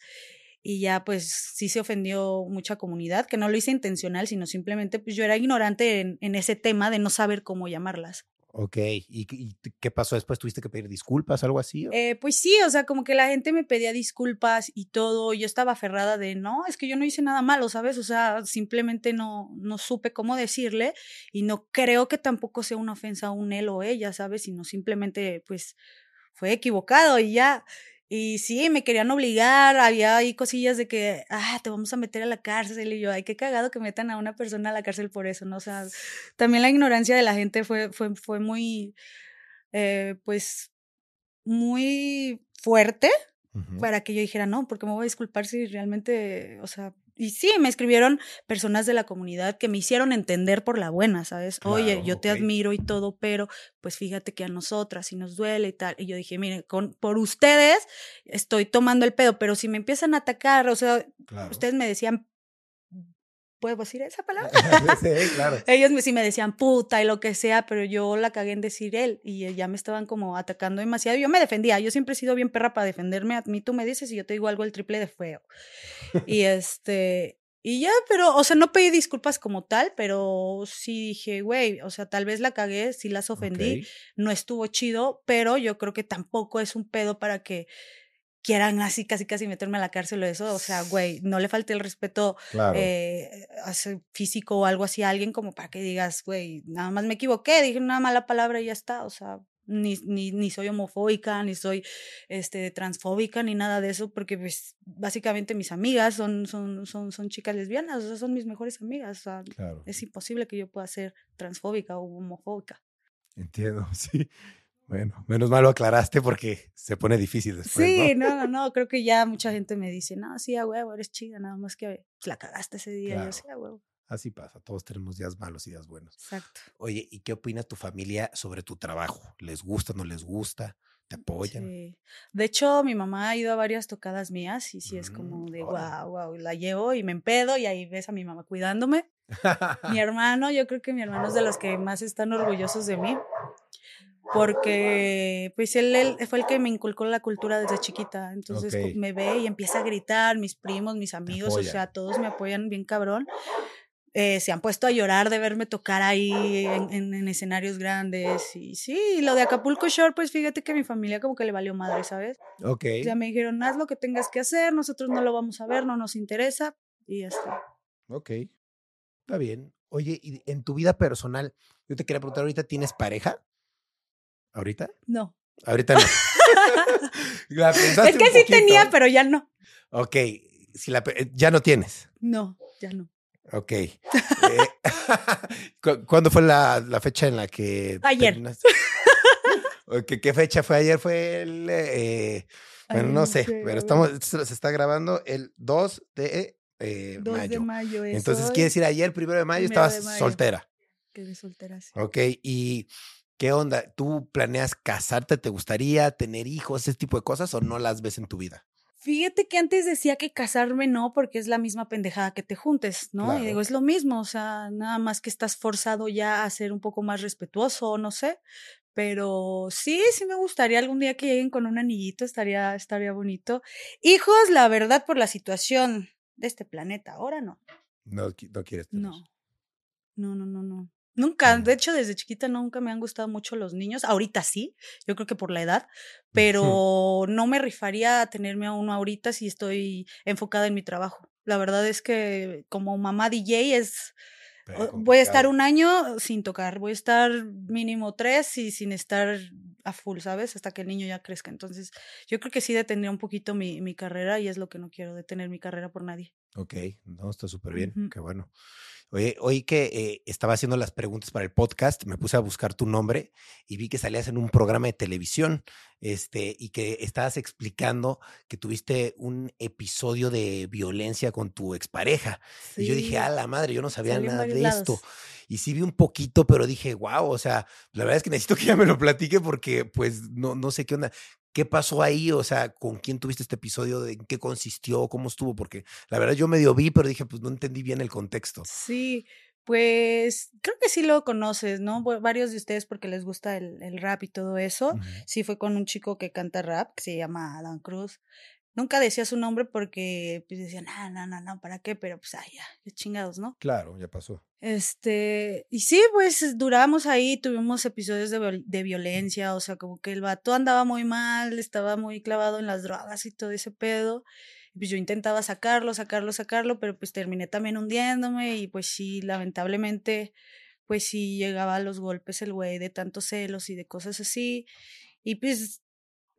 [0.63, 4.99] y ya pues sí se ofendió mucha comunidad, que no lo hice intencional, sino simplemente
[4.99, 8.25] pues yo era ignorante en, en ese tema de no saber cómo llamarlas.
[8.53, 10.37] Ok, ¿Y, qué pasó después?
[10.37, 11.87] ¿Tuviste que pedir disculpas, algo así?
[11.91, 15.45] Eh, pues sí, o sea, como que la gente me pedía disculpas y todo, yo
[15.45, 17.97] estaba aferrada de, no, es que yo no hice nada malo, ¿sabes?
[17.97, 20.93] O sea, simplemente no, no supe cómo decirle
[21.31, 24.43] y no creo que tampoco sea una ofensa a un él o ella, ¿sabes?
[24.43, 25.77] Sino simplemente, pues,
[26.33, 27.63] fue equivocado y ya.
[28.13, 32.21] Y sí, me querían obligar, había ahí cosillas de que, ah, te vamos a meter
[32.21, 32.91] a la cárcel.
[32.91, 35.45] Y yo, ay, qué cagado que metan a una persona a la cárcel por eso,
[35.45, 35.55] ¿no?
[35.55, 35.85] O sea,
[36.35, 38.95] también la ignorancia de la gente fue, fue, fue muy,
[39.71, 40.73] eh, pues,
[41.45, 43.09] muy fuerte
[43.79, 47.29] para que yo dijera, no, porque me voy a disculpar si realmente, o sea, y
[47.29, 51.59] sí, me escribieron personas de la comunidad que me hicieron entender por la buena, ¿sabes?
[51.63, 53.47] Oye, yo te admiro y todo, pero
[53.79, 55.93] pues fíjate que a nosotras sí nos duele y tal.
[55.99, 57.87] Y yo dije, mire, con, por ustedes
[58.25, 61.05] estoy tomando el pedo, pero si me empiezan a atacar, o sea,
[61.51, 62.27] ustedes me decían
[63.61, 64.49] ¿Puedo decir esa palabra?
[65.01, 65.57] sí, claro.
[65.67, 68.95] Ellos sí me decían puta y lo que sea, pero yo la cagué en decir
[68.95, 71.15] él y ya me estaban como atacando demasiado.
[71.19, 73.35] Yo me defendía, yo siempre he sido bien perra para defenderme.
[73.35, 75.43] A mí tú me dices y yo te digo algo el triple de feo.
[76.25, 81.41] y este, y ya, pero, o sea, no pedí disculpas como tal, pero sí dije,
[81.41, 85.77] güey, o sea, tal vez la cagué, sí las ofendí, no estuvo chido, pero yo
[85.77, 87.67] creo que tampoco es un pedo para que
[88.43, 91.47] quieran así casi casi meterme a la cárcel o eso, o sea, güey, no le
[91.47, 92.37] falte el respeto
[92.75, 93.47] eh,
[94.13, 97.61] físico o algo así a alguien como para que digas, güey, nada más me equivoqué,
[97.61, 101.55] dije una mala palabra y ya está, o sea, ni, ni, ni soy homofóbica, ni
[101.55, 101.83] soy
[102.29, 107.29] este, transfóbica, ni nada de eso, porque pues básicamente mis amigas son, son, son, son
[107.29, 109.43] chicas lesbianas, o sea, son mis mejores amigas, o sea,
[109.85, 112.81] es imposible que yo pueda ser transfóbica o homofóbica.
[113.35, 114.29] Entiendo, sí.
[114.91, 117.87] Bueno, menos mal lo aclaraste porque se pone difícil después.
[117.87, 120.93] Sí, no, no, no, creo que ya mucha gente me dice, no, sí, a huevo,
[120.93, 123.23] eres chida, nada más que la cagaste ese día.
[123.23, 123.81] Yo sí, a huevo.
[124.07, 126.15] Así pasa, todos tenemos días malos y días buenos.
[126.15, 126.59] Exacto.
[126.75, 129.21] Oye, ¿y qué opina tu familia sobre tu trabajo?
[129.39, 130.75] ¿Les gusta, no les gusta?
[131.07, 131.65] te apoyan.
[131.65, 131.97] Sí.
[132.31, 135.51] De hecho, mi mamá ha ido a varias tocadas mías y sí es como Mm,
[135.51, 136.03] de órale.
[136.05, 139.09] wow, wow, la llevo y me empedo y ahí ves a mi mamá cuidándome.
[139.27, 139.27] Mi
[139.99, 143.17] hermano, yo creo que mi hermano es de los que más están orgullosos de mí,
[144.33, 149.13] porque pues él, él fue el que me inculcó la cultura desde chiquita, entonces me
[149.13, 152.83] ve y empieza a gritar, mis primos, mis amigos, o sea, todos me apoyan bien
[152.85, 153.27] cabrón.
[154.13, 158.55] Eh, se han puesto a llorar de verme tocar ahí en, en- en escenarios grandes
[158.57, 161.73] y sí, lo de Acapulco Shore, pues fíjate que mi familia como que le valió
[161.73, 162.37] madre, ¿sabes?
[162.61, 162.85] ok.
[162.99, 165.65] O sea, me dijeron, haz lo que tengas que hacer, nosotros no lo vamos a
[165.67, 166.75] ver, no nos interesa
[167.07, 167.61] y ya está.
[168.09, 168.31] Ok.
[169.25, 169.73] Está bien.
[169.87, 171.53] Oye, y en tu vida personal,
[171.87, 173.41] yo te quería preguntar, ¿ahorita tienes pareja?
[174.53, 174.89] ¿Ahorita?
[175.07, 175.35] No.
[175.65, 175.99] Ahorita no.
[177.49, 178.57] La pensaste Es que un sí poquito.
[178.57, 179.51] tenía, pero ya no.
[179.91, 180.15] Ok.
[180.73, 182.09] Si la, ya no tienes.
[182.19, 183.09] No, ya no.
[183.51, 183.71] Ok.
[183.73, 183.97] Eh,
[185.81, 187.99] ¿cu- ¿Cuándo fue la, la fecha en la que...
[188.03, 188.33] Ayer.
[188.33, 188.67] terminaste?
[190.21, 190.99] ¿Qué fecha fue ayer?
[190.99, 191.67] Fue el...
[191.69, 192.47] eh,
[192.89, 197.37] bueno, Ay, no sé, sé, pero estamos, se está grabando el 2 de eh, 2
[197.37, 197.49] mayo.
[197.51, 200.19] de mayo es Entonces, hoy, quiere decir, ayer, primero de mayo, Primero de estabas mayo.
[200.19, 200.69] soltera.
[201.13, 201.89] Quedé soltera, sí.
[201.95, 202.87] Ok, ¿y
[203.41, 203.91] qué onda?
[203.95, 205.35] ¿Tú planeas casarte?
[205.35, 208.67] ¿Te gustaría tener hijos, ese tipo de cosas o no las ves en tu vida?
[208.97, 213.09] Fíjate que antes decía que casarme no, porque es la misma pendejada que te juntes,
[213.13, 213.25] ¿no?
[213.25, 213.43] Claro.
[213.43, 216.71] Y digo, es lo mismo, o sea, nada más que estás forzado ya a ser
[216.71, 218.37] un poco más respetuoso, no sé.
[218.93, 223.63] Pero sí, sí me gustaría algún día que lleguen con un anillito, estaría, estaría bonito.
[224.03, 227.59] Hijos, la verdad, por la situación de este planeta, ahora no.
[228.05, 229.01] No, no quieres tener.
[229.01, 229.23] No.
[230.15, 230.91] No, no, no, no.
[231.13, 234.03] Nunca, de hecho, desde chiquita nunca me han gustado mucho los niños.
[234.03, 234.75] Ahorita sí,
[235.07, 235.87] yo creo que por la edad,
[236.31, 241.29] pero no me rifaría a tenerme a uno ahorita si estoy enfocada en mi trabajo.
[241.43, 244.13] La verdad es que como mamá DJ es,
[244.93, 249.37] voy a estar un año sin tocar, voy a estar mínimo tres y sin estar
[249.83, 250.55] a full, ¿sabes?
[250.55, 251.51] Hasta que el niño ya crezca.
[251.51, 251.91] Entonces,
[252.27, 254.89] yo creo que sí detendría un poquito mi, mi carrera y es lo que no
[254.89, 256.33] quiero, detener mi carrera por nadie.
[256.55, 258.09] Ok, no, está súper bien, Ujú.
[258.09, 258.51] qué bueno.
[259.13, 262.73] Oye, hoy que eh, estaba haciendo las preguntas para el podcast, me puse a buscar
[262.73, 263.33] tu nombre
[263.67, 265.65] y vi que salías en un programa de televisión,
[265.99, 272.39] este, y que estabas explicando que tuviste un episodio de violencia con tu expareja.
[272.77, 275.01] Y yo dije, Sí, a la madre, yo no sabía salió nada de esto.
[275.49, 278.55] Y sí vi un poquito, pero dije, wow, o sea, la verdad es que necesito
[278.55, 281.11] que ella me lo platique porque pues no, no sé qué onda.
[281.53, 282.31] ¿Qué pasó ahí?
[282.31, 284.01] O sea, ¿con quién tuviste este episodio?
[284.01, 285.07] ¿De en qué consistió?
[285.07, 285.55] ¿Cómo estuvo?
[285.55, 288.63] Porque la verdad yo medio vi, pero dije, pues no entendí bien el contexto.
[288.65, 289.25] Sí,
[289.63, 292.03] pues creo que sí lo conoces, ¿no?
[292.03, 294.95] Varios de ustedes porque les gusta el, el rap y todo eso.
[295.25, 298.21] Sí, fue con un chico que canta rap, que se llama Adam Cruz.
[298.73, 301.95] Nunca decía su nombre porque pues decían, ah, no, no, no, ¿para qué?
[301.95, 303.57] Pero pues, ay, ya, qué chingados, ¿no?
[303.59, 304.43] Claro, ya pasó.
[304.61, 309.99] Este, y sí, pues duramos ahí, tuvimos episodios de, viol- de violencia, o sea, como
[309.99, 313.71] que el vato andaba muy mal, estaba muy clavado en las drogas y todo ese
[313.71, 314.23] pedo.
[314.73, 319.21] Y pues yo intentaba sacarlo, sacarlo, sacarlo, pero pues terminé también hundiéndome y pues sí,
[319.21, 320.31] lamentablemente,
[320.85, 324.65] pues sí llegaba a los golpes el güey de tantos celos y de cosas así.
[325.23, 325.80] Y pues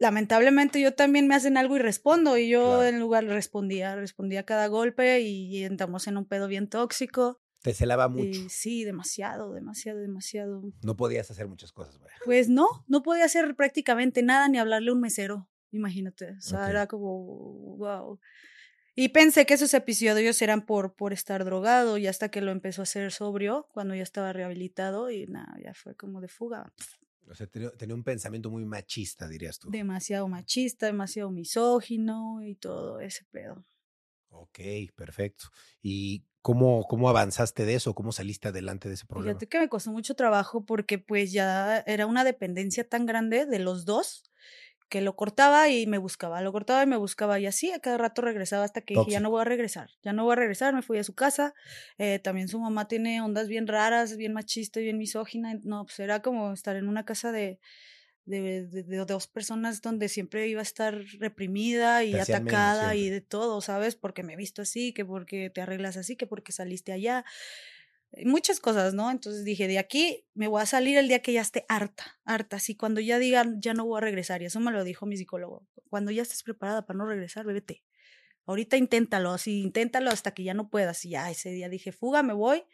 [0.03, 2.83] lamentablemente yo también me hacen algo y respondo y yo Claro.
[2.85, 7.41] en lugar respondía, respondía a cada golpe y entramos en un pedo bien tóxico.
[7.63, 8.41] Te celaba mucho.
[8.49, 10.65] Sí, demasiado, demasiado, demasiado.
[10.83, 12.15] No podías hacer muchas cosas, vaya.
[12.25, 16.33] Pues no, no podía hacer prácticamente nada ni hablarle a un mesero, imagínate.
[16.33, 18.19] O sea, era como, wow.
[18.97, 22.83] Y pensé que esos episodios eran por, por estar drogado y hasta que lo empezó
[22.83, 26.73] a hacer sobrio, cuando ya estaba rehabilitado y nada, ya fue como de fuga.
[27.29, 29.71] O sea, tenía, tenía un pensamiento muy machista, dirías tú.
[29.71, 33.65] Demasiado machista, demasiado misógino y todo ese pedo.
[34.29, 34.59] Ok,
[34.97, 35.45] perfecto.
[35.83, 37.95] ¿Y cómo, cómo avanzaste de eso?
[37.95, 39.31] ¿Cómo saliste adelante de ese problema?
[39.31, 43.59] Fíjate que me costó mucho trabajo porque pues ya era una dependencia tan grande de
[43.59, 44.25] los dos
[44.93, 47.99] que lo cortaba y me buscaba, lo cortaba y me buscaba y así a cada
[47.99, 50.75] rato regresaba hasta que dije, ya no voy a regresar, ya no voy a regresar,
[50.75, 51.55] me fui a su casa,
[51.99, 55.99] eh, también su mamá tiene ondas bien raras, bien machista y bien misógina, no, pues
[56.01, 57.59] era como estar en una casa de,
[58.25, 63.21] de, de- de dos personas donde siempre iba a estar reprimida y atacada y de
[63.21, 63.97] todo, ¿sabes?
[63.97, 67.25] Porque me he visto así, que porque te arreglas así, que porque saliste allá
[68.25, 69.11] muchas cosas, ¿no?
[69.11, 72.57] Entonces dije, de aquí me voy a salir el día que ya esté harta, harta,
[72.57, 75.17] así cuando ya digan, ya no voy a regresar, y eso me lo dijo mi
[75.17, 77.83] psicólogo, cuando ya estés preparada para no regresar, vete.
[78.45, 81.05] Ahorita inténtalo, así, inténtalo hasta que ya no puedas.
[81.05, 82.65] Y ya ese día dije, fuga, me voy.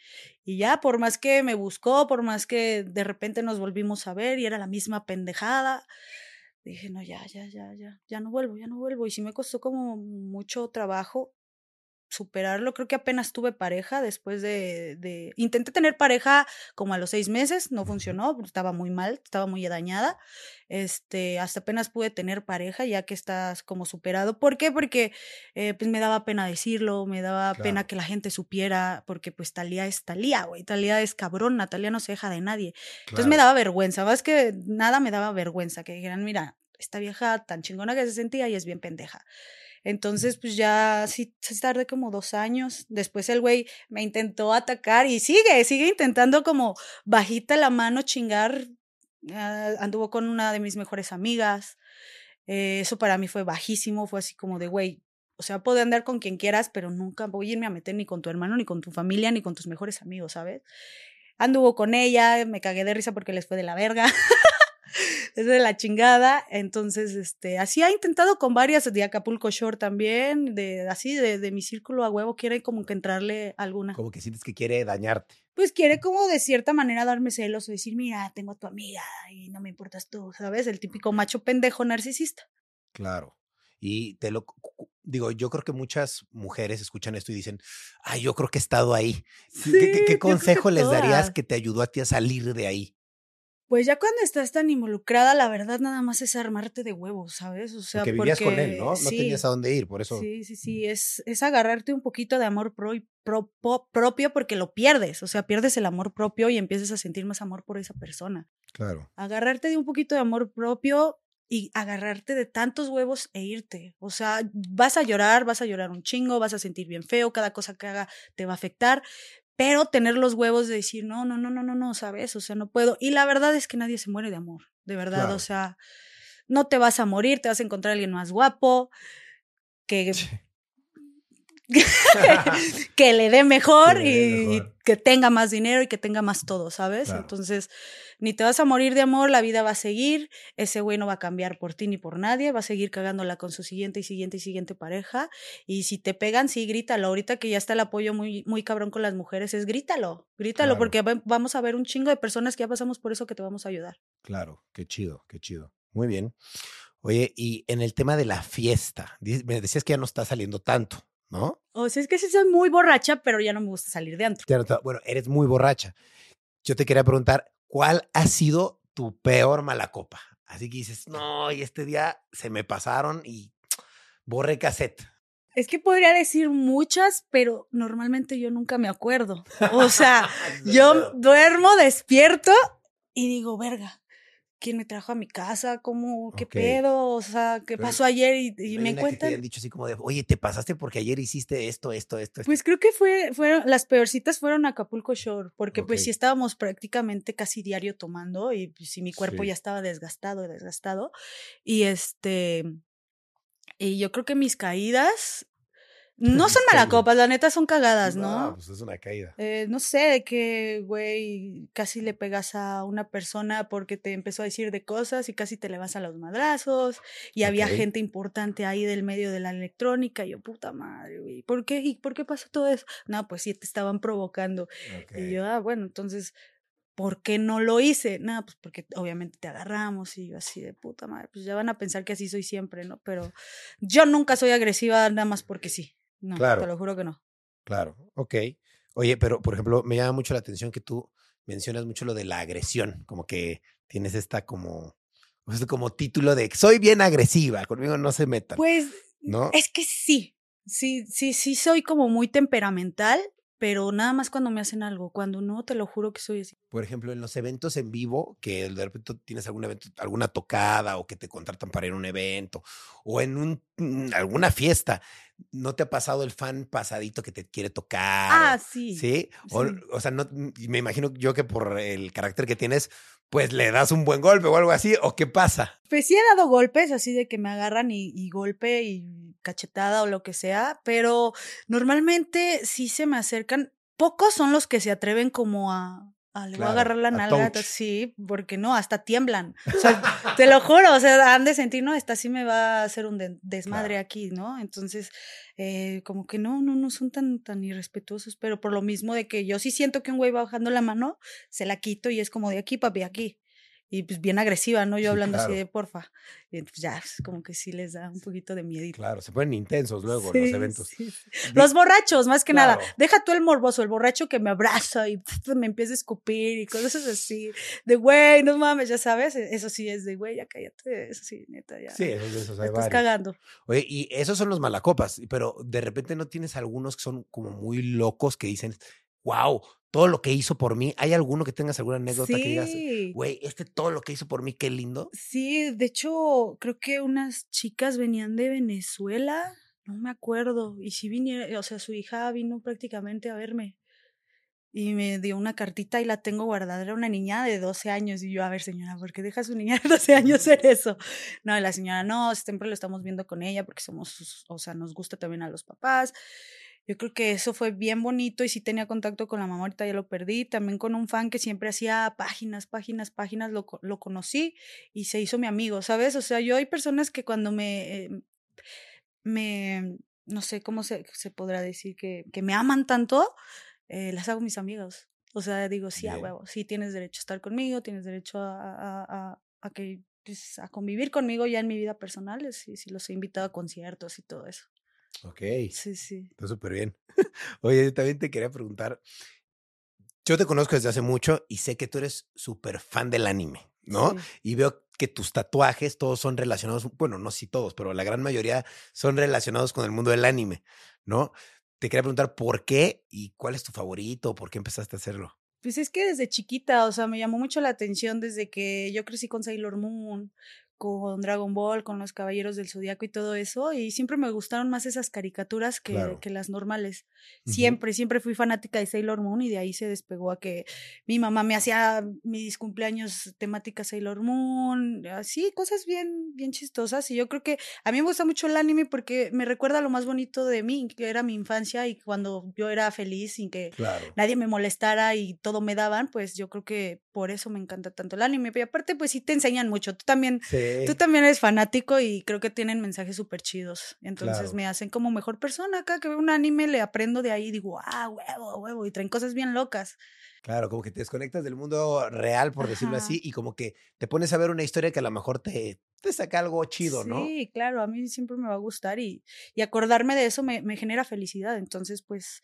[0.42, 4.14] Y ya, por más que me buscó, por más que de repente nos volvimos a
[4.14, 5.86] ver y era la misma pendejada,
[6.64, 9.06] dije, no, ya, ya, ya, ya, ya no vuelvo, ya no vuelvo.
[9.06, 11.34] Y sí me costó como mucho trabajo
[12.08, 12.74] superarlo.
[12.74, 17.28] Creo que apenas tuve pareja después de, de, Intenté tener pareja como a los seis
[17.28, 20.18] meses, no funcionó, estaba muy mal, estaba muy dañada.
[20.68, 24.38] Este, hasta apenas pude tener pareja ya que estás como superado.
[24.38, 24.70] ¿Por qué?
[24.70, 25.12] Porque
[25.54, 29.52] eh, pues me daba pena decirlo, me daba pena que la gente supiera, porque pues
[29.52, 32.74] Talía es Talía, güey, Talía es cabrona, Talía no se deja de nadie.
[33.06, 37.44] Entonces me daba vergüenza, más que nada me daba vergüenza, que dijeran, mira, esta vieja
[37.44, 39.24] tan chingona que se sentía y es bien pendeja.
[39.88, 42.84] Entonces, pues ya sí, tardé como dos años.
[42.90, 46.74] Después el güey me intentó atacar y sigue, sigue intentando como
[47.06, 48.66] bajita la mano chingar.
[49.32, 51.78] Ah, anduvo con una de mis mejores amigas.
[52.46, 55.00] Eh, eso para mí fue bajísimo, fue así como de, güey,
[55.38, 58.04] o sea, puedo andar con quien quieras, pero nunca voy a irme a meter ni
[58.04, 60.60] con tu hermano, ni con tu familia, ni con tus mejores amigos, ¿sabes?
[61.38, 64.04] Anduvo con ella, me cagué de risa porque les fue de la verga.
[65.38, 66.44] es de la chingada.
[66.50, 71.52] Entonces, este, así ha intentado con varias de Acapulco Shore también, de así de, de
[71.52, 73.94] mi círculo a huevo, quiere como que entrarle alguna.
[73.94, 75.36] Como que sientes que quiere dañarte.
[75.54, 79.02] Pues quiere como de cierta manera darme celos o decir, mira, tengo a tu amiga
[79.30, 80.66] y no me importas tú, ¿sabes?
[80.66, 82.42] El típico macho pendejo narcisista.
[82.92, 83.36] Claro.
[83.80, 84.44] Y te lo
[85.04, 87.60] digo, yo creo que muchas mujeres escuchan esto y dicen,
[88.02, 89.24] ay, yo creo que he estado ahí.
[89.62, 92.97] ¿Qué, consejo les darías que te ayudó a ti a salir de ahí?
[93.68, 97.74] Pues ya cuando estás tan involucrada, la verdad nada más es armarte de huevos, ¿sabes?
[97.74, 98.94] O sea, porque vivías con él, ¿no?
[98.94, 100.18] No tenías a dónde ir, por eso.
[100.18, 103.52] Sí, sí, sí, es, es agarrarte un poquito de amor pro,
[103.92, 107.42] propio porque lo pierdes, o sea, pierdes el amor propio y empiezas a sentir más
[107.42, 108.48] amor por esa persona.
[108.72, 109.10] Claro.
[109.16, 111.18] Agarrarte de un poquito de amor propio
[111.50, 113.94] y agarrarte de tantos huevos e irte.
[113.98, 117.32] O sea, vas a llorar, vas a llorar un chingo, vas a sentir bien feo,
[117.32, 119.02] cada cosa que haga te va a afectar,
[119.58, 122.36] pero tener los huevos de decir, no, no, no, no, no, no, ¿sabes?
[122.36, 122.96] O sea, no puedo.
[123.00, 125.76] Y la verdad es que nadie se muere de amor, de verdad, o sea,
[126.46, 128.88] no te vas a morir, te vas a encontrar a alguien más guapo,
[129.86, 130.12] que...
[132.96, 137.10] que le dé mejor, y, que tenga más dinero y que tenga más todo, ¿sabes?
[137.10, 137.68] Entonces,
[138.18, 141.06] ni te vas a morir de amor, la vida va a seguir, ese güey no
[141.06, 144.00] va a cambiar por ti ni por nadie, va a seguir cagándola con su siguiente
[144.00, 145.28] y siguiente y siguiente pareja.
[145.66, 147.08] Y si te pegan, sí, grítalo.
[147.08, 150.78] Ahorita que ya está el apoyo muy, muy cabrón con las mujeres, es grítalo, grítalo,
[150.78, 153.42] porque vamos a ver un chingo de personas que ya pasamos por eso que te
[153.42, 154.00] vamos a ayudar.
[154.22, 155.74] Claro, qué chido, qué chido.
[155.92, 156.34] Muy bien.
[157.02, 160.60] Oye, y en el tema de la fiesta, me decías que ya no está saliendo
[160.60, 161.60] tanto, ¿no?
[161.72, 164.24] O sea, es que sí soy muy borracha, pero ya no me gusta salir de
[164.24, 164.44] antro.
[164.82, 165.94] Bueno, eres muy borracha.
[166.64, 170.20] Yo te quería preguntar, ¿cuál ha sido tu peor mala copa?
[170.46, 173.52] Así que dices, no, y este día se me pasaron y
[174.24, 175.06] borré cassette.
[175.54, 179.44] Es que podría decir muchas, pero normalmente yo nunca me acuerdo.
[179.72, 180.28] O sea,
[180.64, 182.52] yo duermo despierto
[183.12, 184.00] y digo, verga,
[184.58, 188.78] quién me trajo a mi casa, cómo, qué pedo, o sea, qué pasó ayer y,
[188.78, 189.30] me encuentran.
[189.30, 192.42] Que te dicho así como de, oye, te pasaste porque ayer hiciste esto, esto, esto.
[192.44, 196.54] Pues creo que fue, fueron, las peorcitas fueron a Acapulco Shore, porque pues sí estábamos
[196.54, 201.12] prácticamente casi diario tomando y pues sí mi cuerpo ya estaba desgastado, desgastado.
[201.64, 202.64] Y este,
[203.78, 205.46] y yo creo que mis caídas
[206.18, 208.48] no son malacopas, la neta son cagadas, ¿no?
[208.48, 209.34] No, pues es una caída.
[209.38, 214.42] Eh, no sé, de que, güey, casi le pegas a una persona porque te empezó
[214.42, 217.00] a decir de cosas y casi te le vas a los madrazos.
[217.34, 220.26] Y había gente importante ahí del medio de la electrónica.
[220.26, 221.78] Y yo, puta madre, güey, ¿por qué?
[221.80, 222.84] ¿Y por qué pasó todo eso?
[223.06, 224.68] No, pues sí, te estaban provocando.
[225.16, 226.34] Y yo, ah, bueno, entonces,
[226.96, 228.18] ¿por qué no lo hice?
[228.18, 231.28] Nada, pues porque obviamente te agarramos y yo así de puta madre.
[231.32, 233.00] Pues ya van a pensar que así soy siempre, ¿no?
[233.04, 233.32] Pero
[233.78, 235.97] yo nunca soy agresiva nada más porque sí.
[236.20, 236.62] No, claro.
[236.62, 237.22] te lo juro que no.
[237.64, 238.34] Claro, ok.
[238.94, 241.10] Oye, pero por ejemplo, me llama mucho la atención que tú
[241.46, 244.96] mencionas mucho lo de la agresión, como que tienes esta como,
[245.66, 248.56] como título de soy bien agresiva, conmigo no se metan.
[248.56, 248.86] Pues,
[249.20, 249.50] ¿no?
[249.52, 253.20] Es que sí, sí, sí, sí soy como muy temperamental,
[253.58, 256.56] pero nada más cuando me hacen algo, cuando no, te lo juro que soy así.
[256.68, 260.96] Por ejemplo, en los eventos en vivo, que de repente tienes algún evento, alguna tocada
[260.96, 262.62] o que te contratan para ir a un evento
[263.04, 265.02] o en un, mm, alguna fiesta,
[265.50, 268.30] ¿no te ha pasado el fan pasadito que te quiere tocar?
[268.32, 268.96] Ah, sí.
[268.96, 269.30] ¿Sí?
[269.50, 272.90] O, o sea, no, me imagino yo que por el carácter que tienes,
[273.30, 275.80] pues le das un buen golpe o algo así, ¿o qué pasa?
[275.88, 280.06] Pues sí he dado golpes, así de que me agarran y, golpe y cachetada o
[280.06, 281.32] lo que sea, pero
[281.66, 283.72] normalmente sí se me acercan.
[283.96, 286.14] Pocos son los que se atreven como a,
[286.46, 289.54] le voy a agarrar la nalga, sí, porque no, hasta tiemblan.
[289.78, 290.02] O sea,
[290.36, 293.06] te lo juro, o sea, han de sentir, no, esta sí me va a hacer
[293.06, 294.58] un desmadre aquí, ¿no?
[294.58, 295.10] Entonces,
[295.56, 299.28] eh, como que no, no, no son tan, tan irrespetuosos, pero por lo mismo de
[299.28, 301.18] que yo sí siento que un güey va bajando la mano,
[301.50, 303.38] se la quito y es como de aquí, papi, aquí.
[303.90, 304.98] Y pues bien agresiva, ¿no?
[304.98, 306.10] Yo hablando así de porfa.
[306.50, 308.90] Y pues ya, pues, como que sí les da un poquito de miedo.
[308.94, 310.90] Claro, se ponen intensos luego los eventos.
[311.54, 312.78] Los borrachos, más que nada.
[312.96, 315.22] Deja tú el morboso, el borracho que me abraza y
[315.56, 317.50] me empieza a escupir y cosas así.
[317.84, 319.36] De güey, no mames, ya sabes.
[319.36, 321.10] E, eso sí es de güey, ya cállate.
[321.10, 321.90] Eso sí, neta, ya.
[321.90, 323.36] Sí, eso, eso hay Estás cagando.
[323.66, 327.50] Oye, y esos son los malacopas, pero de repente no tienes algunos que son como
[327.50, 328.74] muy locos que dicen,
[329.24, 330.94] wow, todo lo que hizo por mí.
[330.96, 332.70] ¿Hay alguno que tengas alguna anécdota que digas,
[333.14, 335.10] güey, este todo lo que hizo por mí, qué lindo?
[335.12, 341.08] Sí, de hecho, creo que unas chicas venían de Venezuela, no me acuerdo, y si
[341.08, 343.76] vinieron, o sea, su hija vino prácticamente a verme.
[344.70, 346.82] Y me dio una cartita y la tengo guardada.
[346.82, 348.22] Era una niña de 12 años.
[348.22, 350.64] Y yo, a ver, señora, ¿por qué deja a su niña de 12 años hacer
[350.66, 350.98] eso?
[351.42, 354.92] No, la señora, no, siempre lo estamos viendo con ella porque somos, o sea, nos
[354.92, 356.12] gusta también a los papás.
[356.88, 359.86] Yo creo que eso fue bien bonito y sí tenía contacto con la mamá, ahorita
[359.86, 360.46] ya lo perdí.
[360.46, 364.54] También con un fan que siempre hacía páginas, páginas, páginas, lo, lo conocí
[364.94, 366.16] y se hizo mi amigo, ¿sabes?
[366.16, 368.22] O sea, yo hay personas que cuando me, em,
[369.22, 373.34] me no sé cómo se, se podrá decir, que, que me aman tanto,
[373.88, 375.08] eh, las hago mis amigos.
[375.34, 378.72] O sea, digo, sí, a huevo, sí tienes derecho a estar conmigo, tienes derecho a,
[378.72, 382.90] a, a, a que, pues, a convivir conmigo ya en mi vida personal, si, si
[382.90, 384.64] los he invitado a conciertos y todo eso.
[385.24, 385.40] Ok.
[385.70, 386.28] Sí, sí.
[386.30, 386.96] Está súper bien.
[387.62, 389.00] Oye, también te quería preguntar.
[390.24, 393.70] Yo te conozco desde hace mucho y sé que tú eres súper fan del anime,
[393.82, 394.14] ¿no?
[394.42, 398.22] Y veo que tus tatuajes todos son relacionados, bueno, no si todos, pero la gran
[398.22, 400.62] mayoría son relacionados con el mundo del anime,
[401.06, 401.32] ¿no?
[401.78, 405.38] Te quería preguntar por qué y cuál es tu favorito, por qué empezaste a hacerlo.
[405.62, 409.04] Pues es que desde chiquita, o sea, me llamó mucho la atención desde que yo
[409.04, 410.32] crecí con Sailor Moon,
[410.78, 414.70] con Dragon Ball, con los Caballeros del Zodiaco y todo eso, y siempre me gustaron
[414.70, 417.06] más esas caricaturas que, que las normales.
[417.44, 420.64] Siempre, siempre fui fanática de Sailor Moon y de ahí se despegó a que
[421.06, 427.10] mi mamá me hacía mis cumpleaños temática Sailor Moon, así, cosas bien, bien chistosas.
[427.10, 429.90] Y yo creo que a mí me gusta mucho el anime porque me recuerda lo
[429.90, 433.72] más bonito de mí, que era mi infancia y cuando yo era feliz sin que
[434.16, 437.90] nadie me molestara y todo me daban, pues yo creo que por eso me encanta
[437.90, 438.52] tanto el anime.
[438.54, 439.96] Y aparte, pues sí te enseñan mucho.
[439.96, 440.40] Tú también.
[440.84, 443.96] Tú también eres fanático y creo que tienen mensajes súper chidos.
[444.02, 445.80] Entonces me hacen como mejor persona.
[445.80, 448.86] Acá que veo un anime, le aprendo de ahí y digo, ah, huevo, huevo.
[448.86, 449.98] Y traen cosas bien locas.
[450.42, 454.06] Claro, como que te desconectas del mundo real, por decirlo así, y como que te
[454.06, 457.26] pones a ver una historia que a lo mejor te, te saca algo chido, ¿no?
[457.26, 459.22] Sí, claro, a mí siempre me va a gustar y,
[459.54, 461.58] y acordarme de eso me, me genera felicidad.
[461.58, 462.42] Entonces, pues,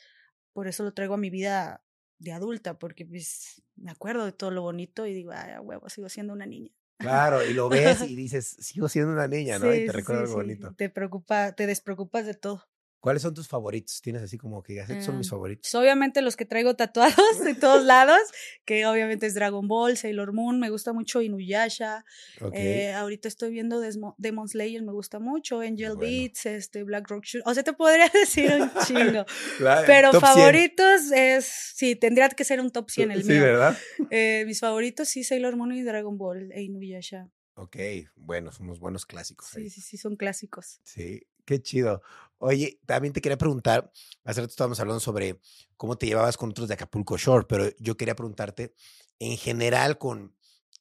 [0.52, 1.84] por eso lo traigo a mi vida
[2.18, 6.08] de adulta, porque pues me acuerdo de todo lo bonito y digo, ay, huevo, sigo
[6.08, 6.70] siendo una niña.
[7.04, 9.72] Claro, y lo ves y dices, sigo siendo una niña, ¿no?
[9.74, 10.74] y te recuerda algo bonito.
[10.74, 12.64] Te preocupa, te despreocupas de todo.
[13.04, 14.00] ¿Cuáles son tus favoritos?
[14.00, 15.68] ¿Tienes así como que estos son mis em, favoritos?
[15.70, 18.22] Pues, obviamente los que traigo tatuados de todos lados,
[18.64, 22.06] que obviamente es Dragon Ball, Sailor Moon, me gusta mucho Inuyasha.
[22.54, 23.82] Eh, ahorita estoy viendo
[24.16, 27.42] Demon Slayer, me gusta mucho, Angel Beats, este, Black Rock Shoot.
[27.46, 29.26] O sea, te podría decir un chingo.
[29.86, 31.44] Pero favoritos es,
[31.74, 33.26] sí, tendría que ser un top 100 el mío.
[33.26, 33.78] Sí, ¿verdad?
[34.08, 37.28] Eh, mis favoritos sí, Sailor Moon y Dragon Ball e Inuyasha.
[37.56, 37.76] Ok,
[38.16, 39.48] bueno, son unos buenos clásicos.
[39.48, 40.80] Sí, sí, sí, son clásicos.
[40.82, 42.02] Sí, qué chido.
[42.38, 43.90] Oye, también te quería preguntar,
[44.24, 45.40] hace rato estábamos hablando sobre
[45.76, 48.74] cómo te llevabas con otros de Acapulco Shore, pero yo quería preguntarte,
[49.18, 50.34] en general, con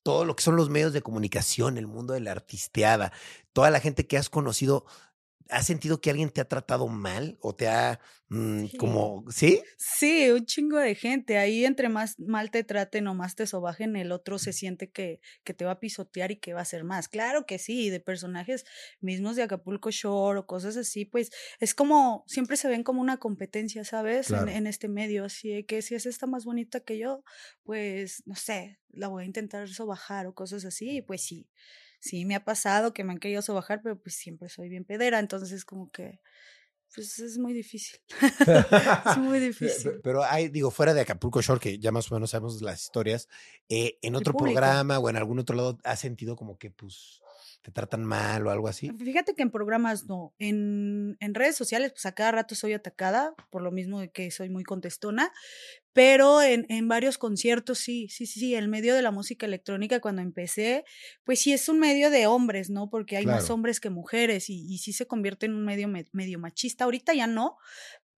[0.03, 3.14] todo lo que son los medios de comunicación, el mundo de la artisteada,
[3.53, 4.86] toda la gente que has conocido,
[5.49, 9.61] ¿Has sentido que alguien te ha tratado mal o te ha mm, como, ¿sí?
[9.77, 11.37] Sí, un chingo de gente.
[11.37, 15.19] Ahí entre más mal te traten o más te sobajen, el otro se siente que,
[15.43, 17.09] que te va a pisotear y que va a ser más.
[17.09, 18.65] Claro que sí, de personajes
[19.01, 23.17] mismos de Acapulco Shore o cosas así, pues es como, siempre se ven como una
[23.17, 24.31] competencia, ¿sabes?
[24.31, 25.25] En, en, este medio.
[25.25, 27.23] Así que si es esta más bonita que yo,
[27.63, 31.49] pues, no sé, la voy a intentar sobajar o cosas así, pues sí
[32.04, 35.20] sí me ha pasado que me han querido sobajar, pero pues siempre soy bien pedera,
[35.20, 36.20] entonces como que
[36.93, 37.99] pues es muy difícil.
[39.10, 40.01] es muy difícil.
[40.04, 43.30] Pero hay, digo, fuera de Acapulco Shore, que ya más o menos sabemos las historias,
[43.70, 47.22] eh, en otro programa o en algún otro lado, ¿has sentido como que pues
[47.61, 48.91] te tratan mal o algo así?
[48.97, 50.33] Fíjate que en programas no.
[50.39, 54.31] En, en redes sociales, pues a cada rato soy atacada, por lo mismo de que
[54.31, 55.31] soy muy contestona,
[55.93, 59.99] pero en, en varios conciertos sí, sí, sí, sí, el medio de la música electrónica
[59.99, 60.85] cuando empecé,
[61.23, 62.89] pues sí es un medio de hombres, ¿no?
[62.89, 66.39] Porque hay más hombres que mujeres y, y sí se convierte en un medio medio
[66.39, 66.85] machista.
[66.85, 67.57] Ahorita ya no,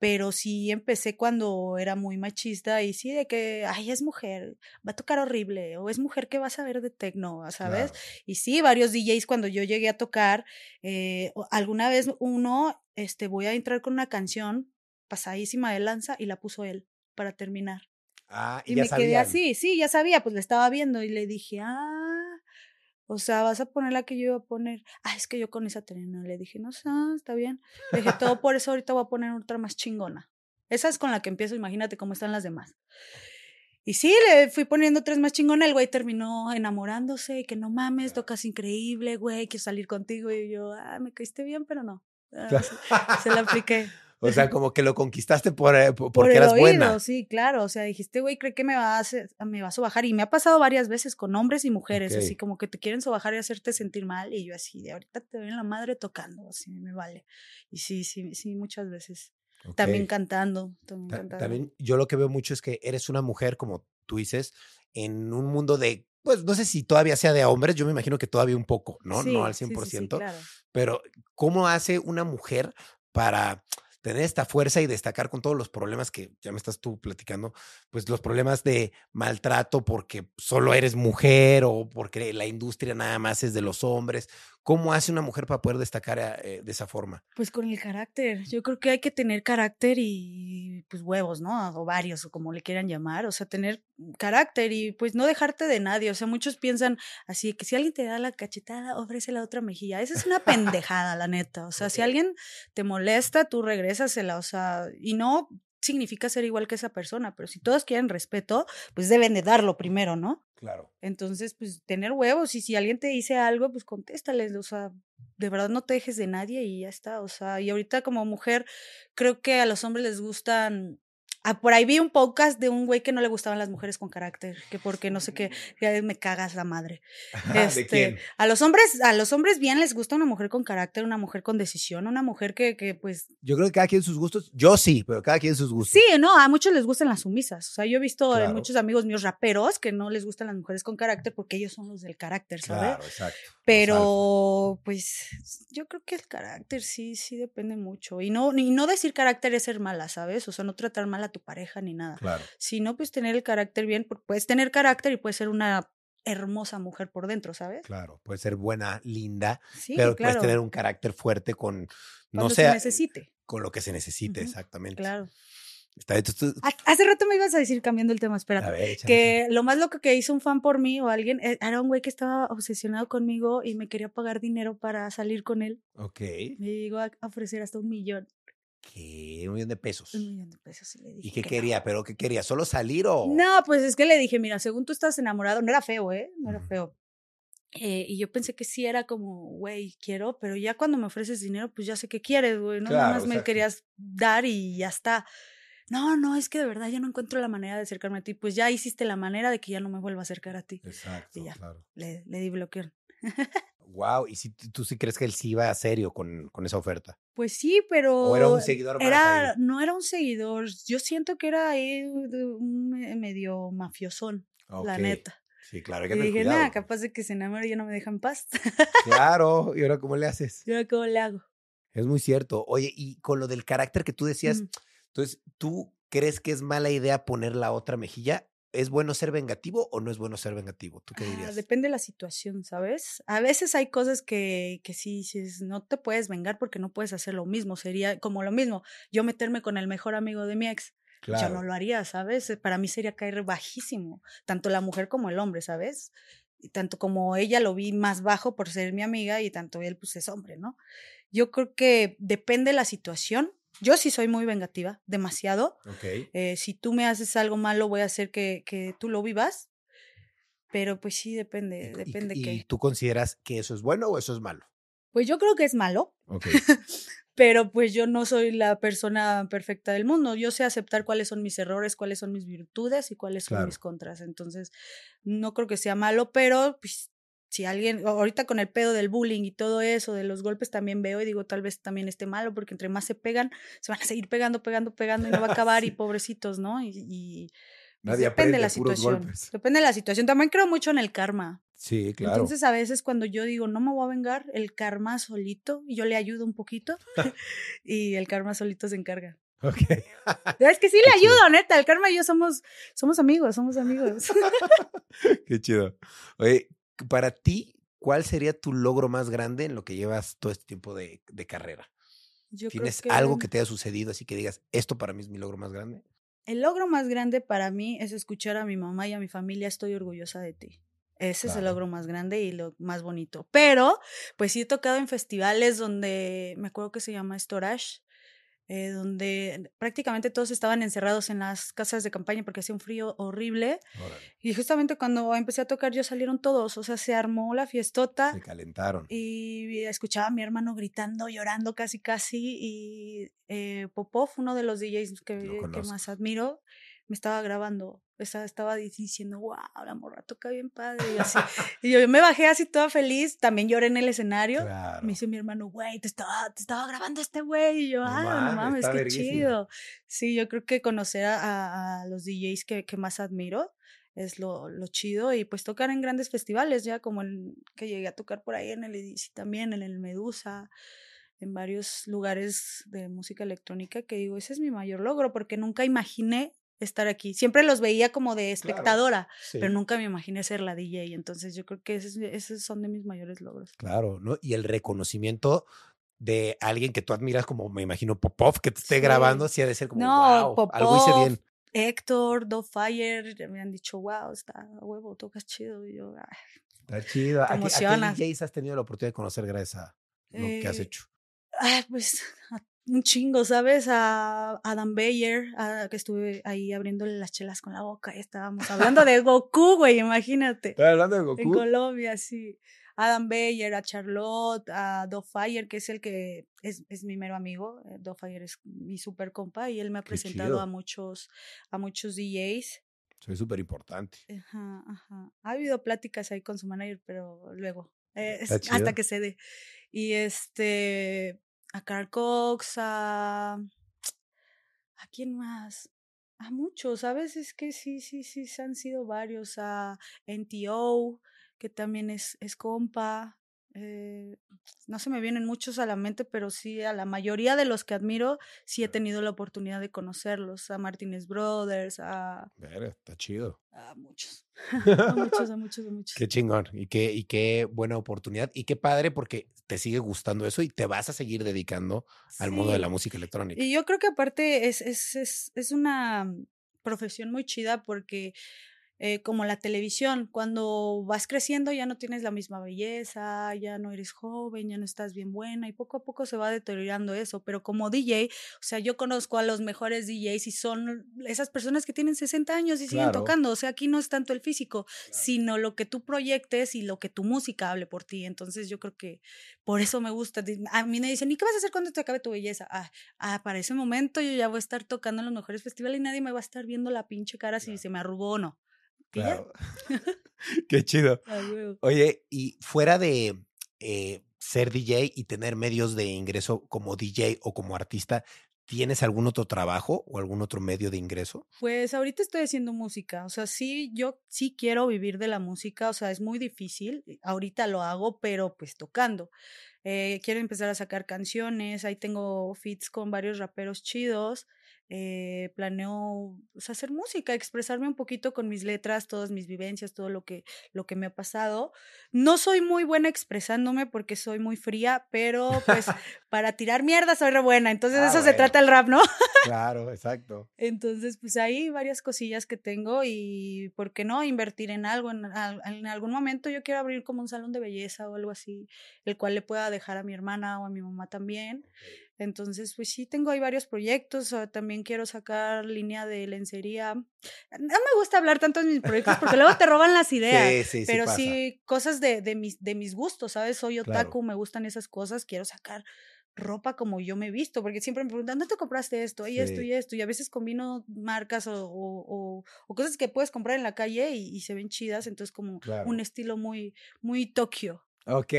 [0.05, 4.55] pero sí empecé cuando era muy machista y sí de que, ay, es mujer,
[4.87, 7.91] va a tocar horrible, o es mujer que va a saber de tecno, ¿sabes?
[8.27, 10.45] Y sí, varios DJs cuando yo llegué a tocar,
[10.83, 14.71] eh, alguna vez uno, este, voy a entrar con una canción
[15.07, 16.85] pasadísima de lanza y la puso él
[17.15, 17.89] para terminar.
[18.27, 21.25] Ah, y, y me quedé así, sí, ya sabía, pues le estaba viendo y le
[21.25, 22.04] dije, ah,
[23.07, 24.83] O sea, vas a poner la que yo iba a poner.
[25.03, 27.61] Ah, es que yo con esa tenía, no le dije, no sé, ah, está bien.
[27.91, 30.29] Le dije, todo por eso ahorita voy a poner otra más chingona.
[30.69, 32.75] Esa es con la que empiezo, imagínate cómo están las demás.
[33.87, 37.69] Y sí, le fui poniendo tres más chingona, el güey terminó enamorándose y que no
[37.69, 40.31] mames, tocas increíble, güey, quiero salir contigo.
[40.31, 42.03] Y yo, ah, me caíste bien, pero no.
[42.33, 43.87] Ah, se, la apliqué.
[44.19, 46.99] O sea, como que lo conquistaste por, eh, porque eras buena.
[46.99, 47.63] Sí, claro.
[47.63, 50.05] O sea, dijiste, güey, cree que me vas, a, me vas a bajar.
[50.05, 53.01] Y me ha pasado varias veces con hombres y mujeres, así como que te quieren
[53.01, 54.33] sobajar y hacerte sentir mal.
[54.33, 57.25] Y yo así, de ahorita te doy en la madre tocando, así me vale.
[57.69, 59.33] Y sí, sí, sí, muchas veces.
[59.75, 60.75] También cantando.
[60.85, 64.53] También, yo lo que veo mucho es que eres una mujer, como tú dices,
[64.93, 68.17] en un mundo de, pues no sé si todavía sea de hombres, yo me imagino
[68.17, 69.23] que todavía un poco, ¿no?
[69.23, 70.23] no al 100%.
[70.71, 71.01] Pero
[71.33, 72.73] ¿cómo hace una mujer
[73.11, 73.63] para
[74.05, 77.55] tener esta fuerza y destacar con todos los problemas que ya me estás tú platicando,
[77.89, 83.41] pues los problemas de maltrato porque solo eres mujer o porque la industria nada más
[83.41, 84.29] es de los hombres.
[84.65, 87.23] ¿Cómo hace una mujer para poder destacar eh, de esa forma?
[87.35, 88.43] Pues con el carácter.
[88.45, 91.69] Yo creo que hay que tener carácter y pues huevos, ¿no?
[91.79, 93.27] O varios, o como le quieran llamar.
[93.27, 93.83] O sea, tener
[94.17, 96.09] carácter y pues no dejarte de nadie.
[96.09, 96.97] O sea, muchos piensan
[97.27, 100.01] así que si alguien te da la cachetada, ofrece la otra mejilla.
[100.01, 100.39] Esa es una
[100.83, 101.67] pendejada, la neta.
[101.67, 102.33] O sea, si alguien
[102.73, 104.39] te molesta, tú regrésasela.
[104.39, 105.47] O sea, y no
[105.79, 109.77] significa ser igual que esa persona, pero si todos quieren respeto, pues deben de darlo
[109.77, 110.44] primero, ¿no?
[110.57, 110.89] Claro.
[111.01, 114.91] Entonces, pues tener huevos y si alguien te dice algo, pues contéstales, o sea,
[115.37, 118.25] de verdad no te dejes de nadie y ya está, o sea, y ahorita como
[118.25, 118.65] mujer
[119.13, 120.99] creo que a los hombres les gustan
[121.47, 123.99] Ah, por ahí vi un podcast de un güey que no le gustaban las mujeres
[123.99, 125.51] con carácter, que porque no sé qué,
[126.01, 127.03] me cagas la madre.
[127.53, 131.19] Este, A los hombres, a los hombres bien les gusta una mujer con carácter, una
[131.19, 133.27] mujer con decisión, una mujer que, que pues.
[133.43, 136.01] Yo creo que cada quien sus gustos, yo sí, pero cada quien sus gustos.
[136.01, 137.69] Sí, no, a muchos les gustan las sumisas.
[137.69, 140.55] O sea, yo he visto a muchos amigos míos raperos que no les gustan las
[140.55, 142.81] mujeres con carácter porque ellos son los del carácter, ¿sabes?
[142.81, 143.37] Claro, exacto.
[143.65, 145.29] Pero, pues,
[145.71, 148.21] yo creo que el carácter sí, sí depende mucho.
[148.21, 150.47] Y no, y no decir carácter es ser mala, ¿sabes?
[150.47, 152.15] O sea, no tratar mal a tu pareja ni nada.
[152.15, 152.43] Claro.
[152.57, 155.91] Sino pues tener el carácter bien, puedes tener carácter y puedes ser una
[156.23, 157.85] hermosa mujer por dentro, ¿sabes?
[157.85, 159.59] Claro, puede ser buena, linda,
[159.95, 161.87] pero puedes tener un carácter fuerte con,
[162.31, 163.31] no sé, se necesite.
[163.45, 165.03] Con lo que se necesite, exactamente.
[165.03, 165.29] Claro.
[165.95, 166.15] Está,
[166.85, 170.13] Hace rato me ibas a decir, cambiando el tema, espérate, que lo más loco que
[170.15, 173.63] hizo un fan por mí o alguien, eh, era un güey que estaba obsesionado conmigo
[173.63, 175.81] y me quería pagar dinero para salir con él.
[175.93, 176.19] Ok.
[176.57, 178.27] Me llegó a ofrecer hasta un millón.
[178.93, 179.45] ¿Qué?
[179.47, 180.13] Un millón de pesos.
[180.13, 181.27] Un millón de pesos, y le dije.
[181.27, 181.83] ¿Y qué quería?
[181.83, 182.43] ¿Pero qué quería?
[182.43, 183.27] ¿Solo salir o...?
[183.27, 186.31] No, pues es que le dije, mira, según tú estás enamorado, no era feo, ¿eh?
[186.39, 186.95] No era feo.
[187.73, 191.41] Eh, y yo pensé que sí era como, güey, quiero, pero ya cuando me ofreces
[191.41, 192.89] dinero, pues ya sé qué quieres, güey, ¿no?
[192.89, 195.25] Nada más me querías dar y ya está.
[195.89, 198.33] No, no, es que de verdad ya no encuentro la manera de acercarme a ti.
[198.33, 200.81] Pues ya hiciste la manera de que ya no me vuelva a acercar a ti.
[200.85, 201.83] Exacto, ya, claro.
[201.95, 202.91] Le, le di bloqueo.
[203.87, 206.77] Wow, ¿y si tú sí crees que él sí iba a serio con, con esa
[206.77, 207.19] oferta?
[207.33, 208.15] Pues sí, pero.
[208.23, 210.67] ¿O era un seguidor más era, No era un seguidor.
[210.85, 214.47] Yo siento que era ahí un medio mafiosón,
[214.83, 215.41] la neta.
[215.69, 217.85] Sí, claro, hay que y dije, nada, capaz de que se enamore y ya no
[217.85, 218.45] me deja en paz.
[219.03, 220.61] Claro, ¿y ahora cómo le haces?
[220.67, 221.41] ¿Y ahora cómo le hago?
[221.93, 222.63] Es muy cierto.
[222.67, 224.63] Oye, y con lo del carácter que tú decías,
[225.07, 228.47] entonces, ¿tú crees que es mala idea poner la otra mejilla?
[228.75, 231.01] ¿Es bueno ser vengativo o no es bueno ser vengativo?
[231.01, 231.55] ¿Tú qué ah, dirías?
[231.55, 233.23] depende de la situación, ¿sabes?
[233.27, 237.13] A veces hay cosas que, que sí, sí, no te puedes vengar porque no puedes
[237.13, 237.75] hacer lo mismo.
[237.75, 240.93] Sería como lo mismo, yo meterme con el mejor amigo de mi ex.
[241.27, 242.55] Yo no lo haría, ¿sabes?
[242.61, 246.11] Para mí sería caer bajísimo, tanto la mujer como el hombre, ¿sabes?
[246.59, 249.97] Y tanto como ella lo vi más bajo por ser mi amiga y tanto él
[249.97, 250.77] pues es hombre, ¿no?
[251.31, 253.51] Yo creo que depende de la situación
[253.81, 255.77] yo sí soy muy vengativa, demasiado.
[256.01, 259.69] Eh, si tú me haces algo malo, voy a hacer que, que tú lo vivas.
[260.71, 262.53] Pero pues sí, depende, depende ¿Y, qué.
[262.53, 264.65] ¿Y tú consideras que eso es bueno o eso es malo?
[265.11, 266.13] Pues yo creo que es malo.
[267.35, 270.35] pero pues yo no soy la persona perfecta del mundo.
[270.35, 273.77] Yo sé aceptar cuáles son mis errores, cuáles son mis virtudes y cuáles son mis
[273.77, 274.21] contras.
[274.21, 274.71] Entonces,
[275.23, 277.11] no creo que sea malo, pero pues
[277.55, 281.01] si alguien, ahorita con el pedo del bullying y todo eso, de los golpes también
[281.01, 283.49] veo y digo, tal vez también esté malo, porque entre más se pegan,
[283.79, 286.83] se van a seguir pegando, pegando, pegando y no va a acabar y pobrecitos, ¿no?
[286.83, 287.49] Y,
[288.03, 289.31] pues, depende de la situación.
[289.53, 290.25] Depende de la situación.
[290.25, 291.63] También creo mucho en el karma.
[291.75, 292.33] Sí, claro.
[292.33, 295.95] Entonces a veces cuando yo digo, no me voy a vengar, el karma solito, y
[295.95, 296.97] yo le ayudo un poquito,
[297.85, 299.37] y el karma solito se encarga.
[299.61, 299.77] Ok.
[300.59, 301.79] es que sí le ayudo, neta.
[301.79, 302.63] El karma y yo somos,
[302.95, 304.27] somos amigos, somos amigos.
[305.47, 305.97] Qué chido.
[306.37, 306.67] Oye,
[307.09, 310.93] para ti, ¿cuál sería tu logro más grande en lo que llevas todo este tiempo
[310.93, 311.89] de, carrera?
[312.69, 315.57] ¿Tienes algo que te haya sucedido así que digas, esto para mí es mi logro
[315.57, 316.03] más grande?
[316.45, 319.67] El logro más grande para mí es escuchar a mi mamá y a mi familia,
[319.67, 320.79] estoy orgullosa de ti.
[321.17, 323.47] Ese es el logro más grande y lo más bonito.
[323.51, 323.99] Pero,
[324.35, 328.01] pues sí he tocado en festivales donde me acuerdo que se llama Storage,
[328.67, 333.13] eh, donde prácticamente todos estaban encerrados en las casas de campaña porque hacía un frío
[333.19, 333.79] horrible.
[334.41, 338.33] Y justamente cuando empecé a tocar, yo salieron todos, o sea, se armó la fiestota.
[338.33, 339.05] Se calentaron.
[339.07, 342.57] Y escuchaba a mi hermano gritando, llorando casi, casi.
[342.59, 346.61] Y eh, Popov, uno de los DJs que, que más admiro,
[347.07, 351.03] me estaba grabando estaba diciendo, wow, la morra toca bien padre.
[351.15, 351.37] Y, así.
[351.81, 354.65] y yo me bajé así toda feliz, también lloré en el escenario.
[355.01, 357.85] Me dice mi hermano, güey, te estaba, te estaba grabando este güey.
[357.85, 359.67] Y yo, ah, no mames, qué chido.
[360.07, 363.73] Sí, yo creo que conocer a, a los DJs que, que, más admiro
[364.15, 365.33] es lo, lo, chido.
[365.33, 368.71] Y pues tocar en grandes festivales, ya como el que llegué a tocar por ahí
[368.71, 370.69] en el EDC también, en el Medusa
[371.41, 375.83] en varios lugares de música electrónica que digo, ese es mi mayor logro porque nunca
[375.83, 377.33] imaginé estar aquí.
[377.33, 381.13] Siempre los veía como de espectadora, pero nunca me imaginé ser la DJ.
[381.13, 383.71] Entonces yo creo que esos, son de mis mayores logros.
[383.73, 384.37] Claro, ¿no?
[384.41, 385.65] Y el reconocimiento
[386.19, 389.67] de alguien que tú admiras, como me imagino Popov, que te esté grabando, sí ha
[389.67, 391.41] de ser como, no, wow, algo hice bien.
[391.73, 395.85] Héctor, Fire, me han dicho, wow, está huevo, tocas chido.
[395.85, 396.15] Y yo,
[396.79, 397.43] está chido.
[397.43, 399.95] ¿A, qué, DJs has tenido la oportunidad de conocer gracias a
[400.31, 401.03] lo que has eh, hecho?
[401.89, 403.87] pues a un chingo, ¿sabes?
[403.89, 405.47] A Adam Bayer,
[405.89, 409.99] que estuve ahí abriéndole las chelas con la boca y estábamos hablando de Goku, güey,
[409.99, 410.69] imagínate.
[410.69, 411.41] ¿Estás hablando de Goku?
[411.41, 412.59] En Colombia, sí.
[412.97, 417.81] Adam Bayer, a Charlotte, a Fire, que es el que es, es mi mero amigo.
[417.89, 421.29] Eh, Fire es mi super compa y él me ha presentado a muchos,
[421.71, 422.83] a muchos DJs.
[423.19, 424.19] Soy súper importante.
[424.29, 425.31] Ajá, ajá.
[425.43, 429.37] Ha habido pláticas ahí con su manager, pero luego, eh, hasta que se dé.
[429.91, 431.41] Y este,
[431.75, 433.55] a Carl Cox, a...
[434.97, 435.89] ¿A quién más?
[436.37, 437.35] A muchos, ¿sabes?
[437.35, 439.57] Es que sí, sí, sí, han sido varios.
[439.57, 441.19] A NTO,
[441.57, 443.37] que también es, es compa.
[443.77, 444.37] Eh,
[444.87, 447.83] no se me vienen muchos a la mente, pero sí a la mayoría de los
[447.83, 450.71] que admiro, sí he tenido la oportunidad de conocerlos.
[450.71, 452.51] A Martínez Brothers, a...
[452.55, 453.59] Ver, está chido.
[453.73, 454.45] A muchos.
[454.71, 456.15] a muchos, a muchos, a muchos.
[456.15, 456.69] Qué chingón.
[456.71, 458.49] Y qué, y qué buena oportunidad.
[458.53, 462.05] Y qué padre porque te sigue gustando eso y te vas a seguir dedicando
[462.39, 463.61] al mundo de la música electrónica.
[463.61, 466.33] Y yo creo que aparte es, es, es, es una
[466.81, 468.33] profesión muy chida porque
[468.97, 473.91] eh, como la televisión, cuando vas creciendo ya no tienes la misma belleza, ya no
[473.91, 477.43] eres joven, ya no estás bien buena y poco a poco se va deteriorando eso,
[477.43, 481.85] pero como DJ, o sea, yo conozco a los mejores DJs y son esas personas
[481.85, 484.85] que tienen 60 años y siguen tocando, o sea, aquí no es tanto el físico,
[485.11, 488.79] sino lo que tú proyectes y lo que tu música hable por ti, entonces yo
[488.79, 489.19] creo que
[489.65, 491.99] por eso me gusta, a mí me dicen, ¿y qué vas a hacer cuando te
[491.99, 492.65] acabe tu belleza?
[492.69, 495.99] Ah, ah para ese momento yo ya voy a estar tocando en los mejores festivales
[495.99, 498.37] y nadie me va a estar viendo la pinche cara si se me arrugó o
[498.37, 498.57] no.
[499.15, 499.51] Claro.
[500.69, 501.21] Qué chido.
[501.79, 503.39] Oye, y fuera de
[503.79, 508.25] eh, ser DJ y tener medios de ingreso como DJ o como artista,
[508.67, 511.47] ¿Tienes algún otro trabajo o algún otro medio de ingreso?
[511.59, 515.87] Pues ahorita estoy haciendo música, o sea, sí, yo sí quiero vivir de la música,
[515.89, 519.29] o sea, es muy difícil, ahorita lo hago, pero pues tocando.
[519.83, 524.47] Eh, quiero empezar a sacar canciones, ahí tengo feats con varios raperos chidos,
[524.89, 530.09] eh, planeo pues, hacer música, expresarme un poquito con mis letras, todas mis vivencias, todo
[530.09, 531.71] lo que, lo que me ha pasado.
[532.11, 535.85] No soy muy buena expresándome porque soy muy fría, pero pues
[536.29, 539.01] para tirar mierda soy re buena, entonces ah, eso se trata el rap, ¿no?
[539.43, 540.49] claro, exacto.
[540.57, 544.23] Entonces, pues hay varias cosillas que tengo y, ¿por qué no?
[544.23, 545.11] Invertir en algo.
[545.11, 548.67] En, en algún momento yo quiero abrir como un salón de belleza o algo así,
[549.05, 551.65] el cual le pueda dejar a mi hermana o a mi mamá también.
[552.17, 554.33] Entonces, pues sí, tengo ahí varios proyectos.
[554.51, 556.93] también quiero sacar línea de lencería.
[556.93, 557.05] No
[557.59, 560.67] me gusta hablar tanto de mis proyectos porque luego te roban las ideas.
[560.67, 563.57] Sí, sí, pero sí, cosas de, de, mis, de mis gustos, ¿sabes?
[563.57, 565.25] Soy otaku, me gustan esas cosas.
[565.25, 565.83] Quiero sacar
[566.35, 569.27] ropa como yo me he visto, porque siempre me preguntan, ¿dónde te compraste esto?
[569.27, 569.95] Y esto y esto.
[569.95, 574.11] Y a veces combino marcas o, o, o, cosas que puedes comprar en la calle
[574.11, 575.07] y, se ven chidas.
[575.07, 577.84] Entonces, como un estilo muy, muy Tokio.
[578.07, 578.33] Ok,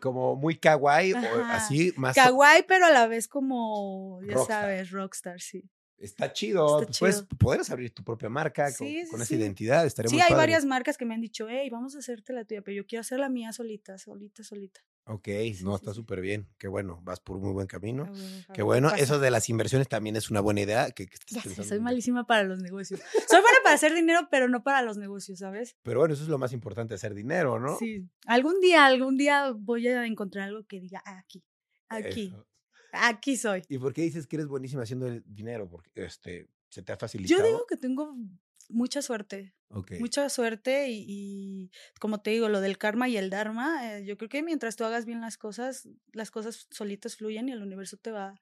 [0.00, 2.14] como muy kawaii, o así más.
[2.14, 5.68] Kawaii, pero a la vez como, ya sabes, rockstar, sí.
[5.98, 6.86] Está chido.
[7.00, 9.84] Pues podrás abrir tu propia marca con, esa identidad.
[9.84, 12.62] Estaría sí, hay varias marcas que me han dicho, hey, vamos a hacerte la tuya,
[12.62, 14.80] pero yo quiero hacer la mía solita, solita, solita.
[15.10, 15.28] Ok,
[15.62, 16.46] no, está súper bien.
[16.58, 18.10] Qué bueno, vas por un muy buen camino.
[18.52, 20.90] Qué bueno, eso de las inversiones también es una buena idea.
[20.90, 21.08] Que,
[21.64, 23.00] soy malísima para los negocios.
[23.26, 25.76] soy buena para hacer dinero, pero no para los negocios, ¿sabes?
[25.82, 27.78] Pero bueno, eso es lo más importante, hacer dinero, ¿no?
[27.78, 28.06] Sí.
[28.26, 31.42] Algún día, algún día voy a encontrar algo que diga, ah, aquí,
[31.88, 32.34] aquí,
[32.92, 33.62] aquí soy.
[33.70, 35.70] ¿Y por qué dices que eres buenísima haciendo el dinero?
[35.70, 37.40] Porque este, se te ha facilitado.
[37.40, 38.14] Yo digo que tengo
[38.68, 39.54] mucha suerte.
[39.98, 44.28] Mucha suerte y, como te digo, lo del karma y el dharma, eh, yo creo
[44.28, 48.10] que mientras tú hagas bien las cosas, las cosas solitas fluyen y el universo te
[48.12, 48.34] va,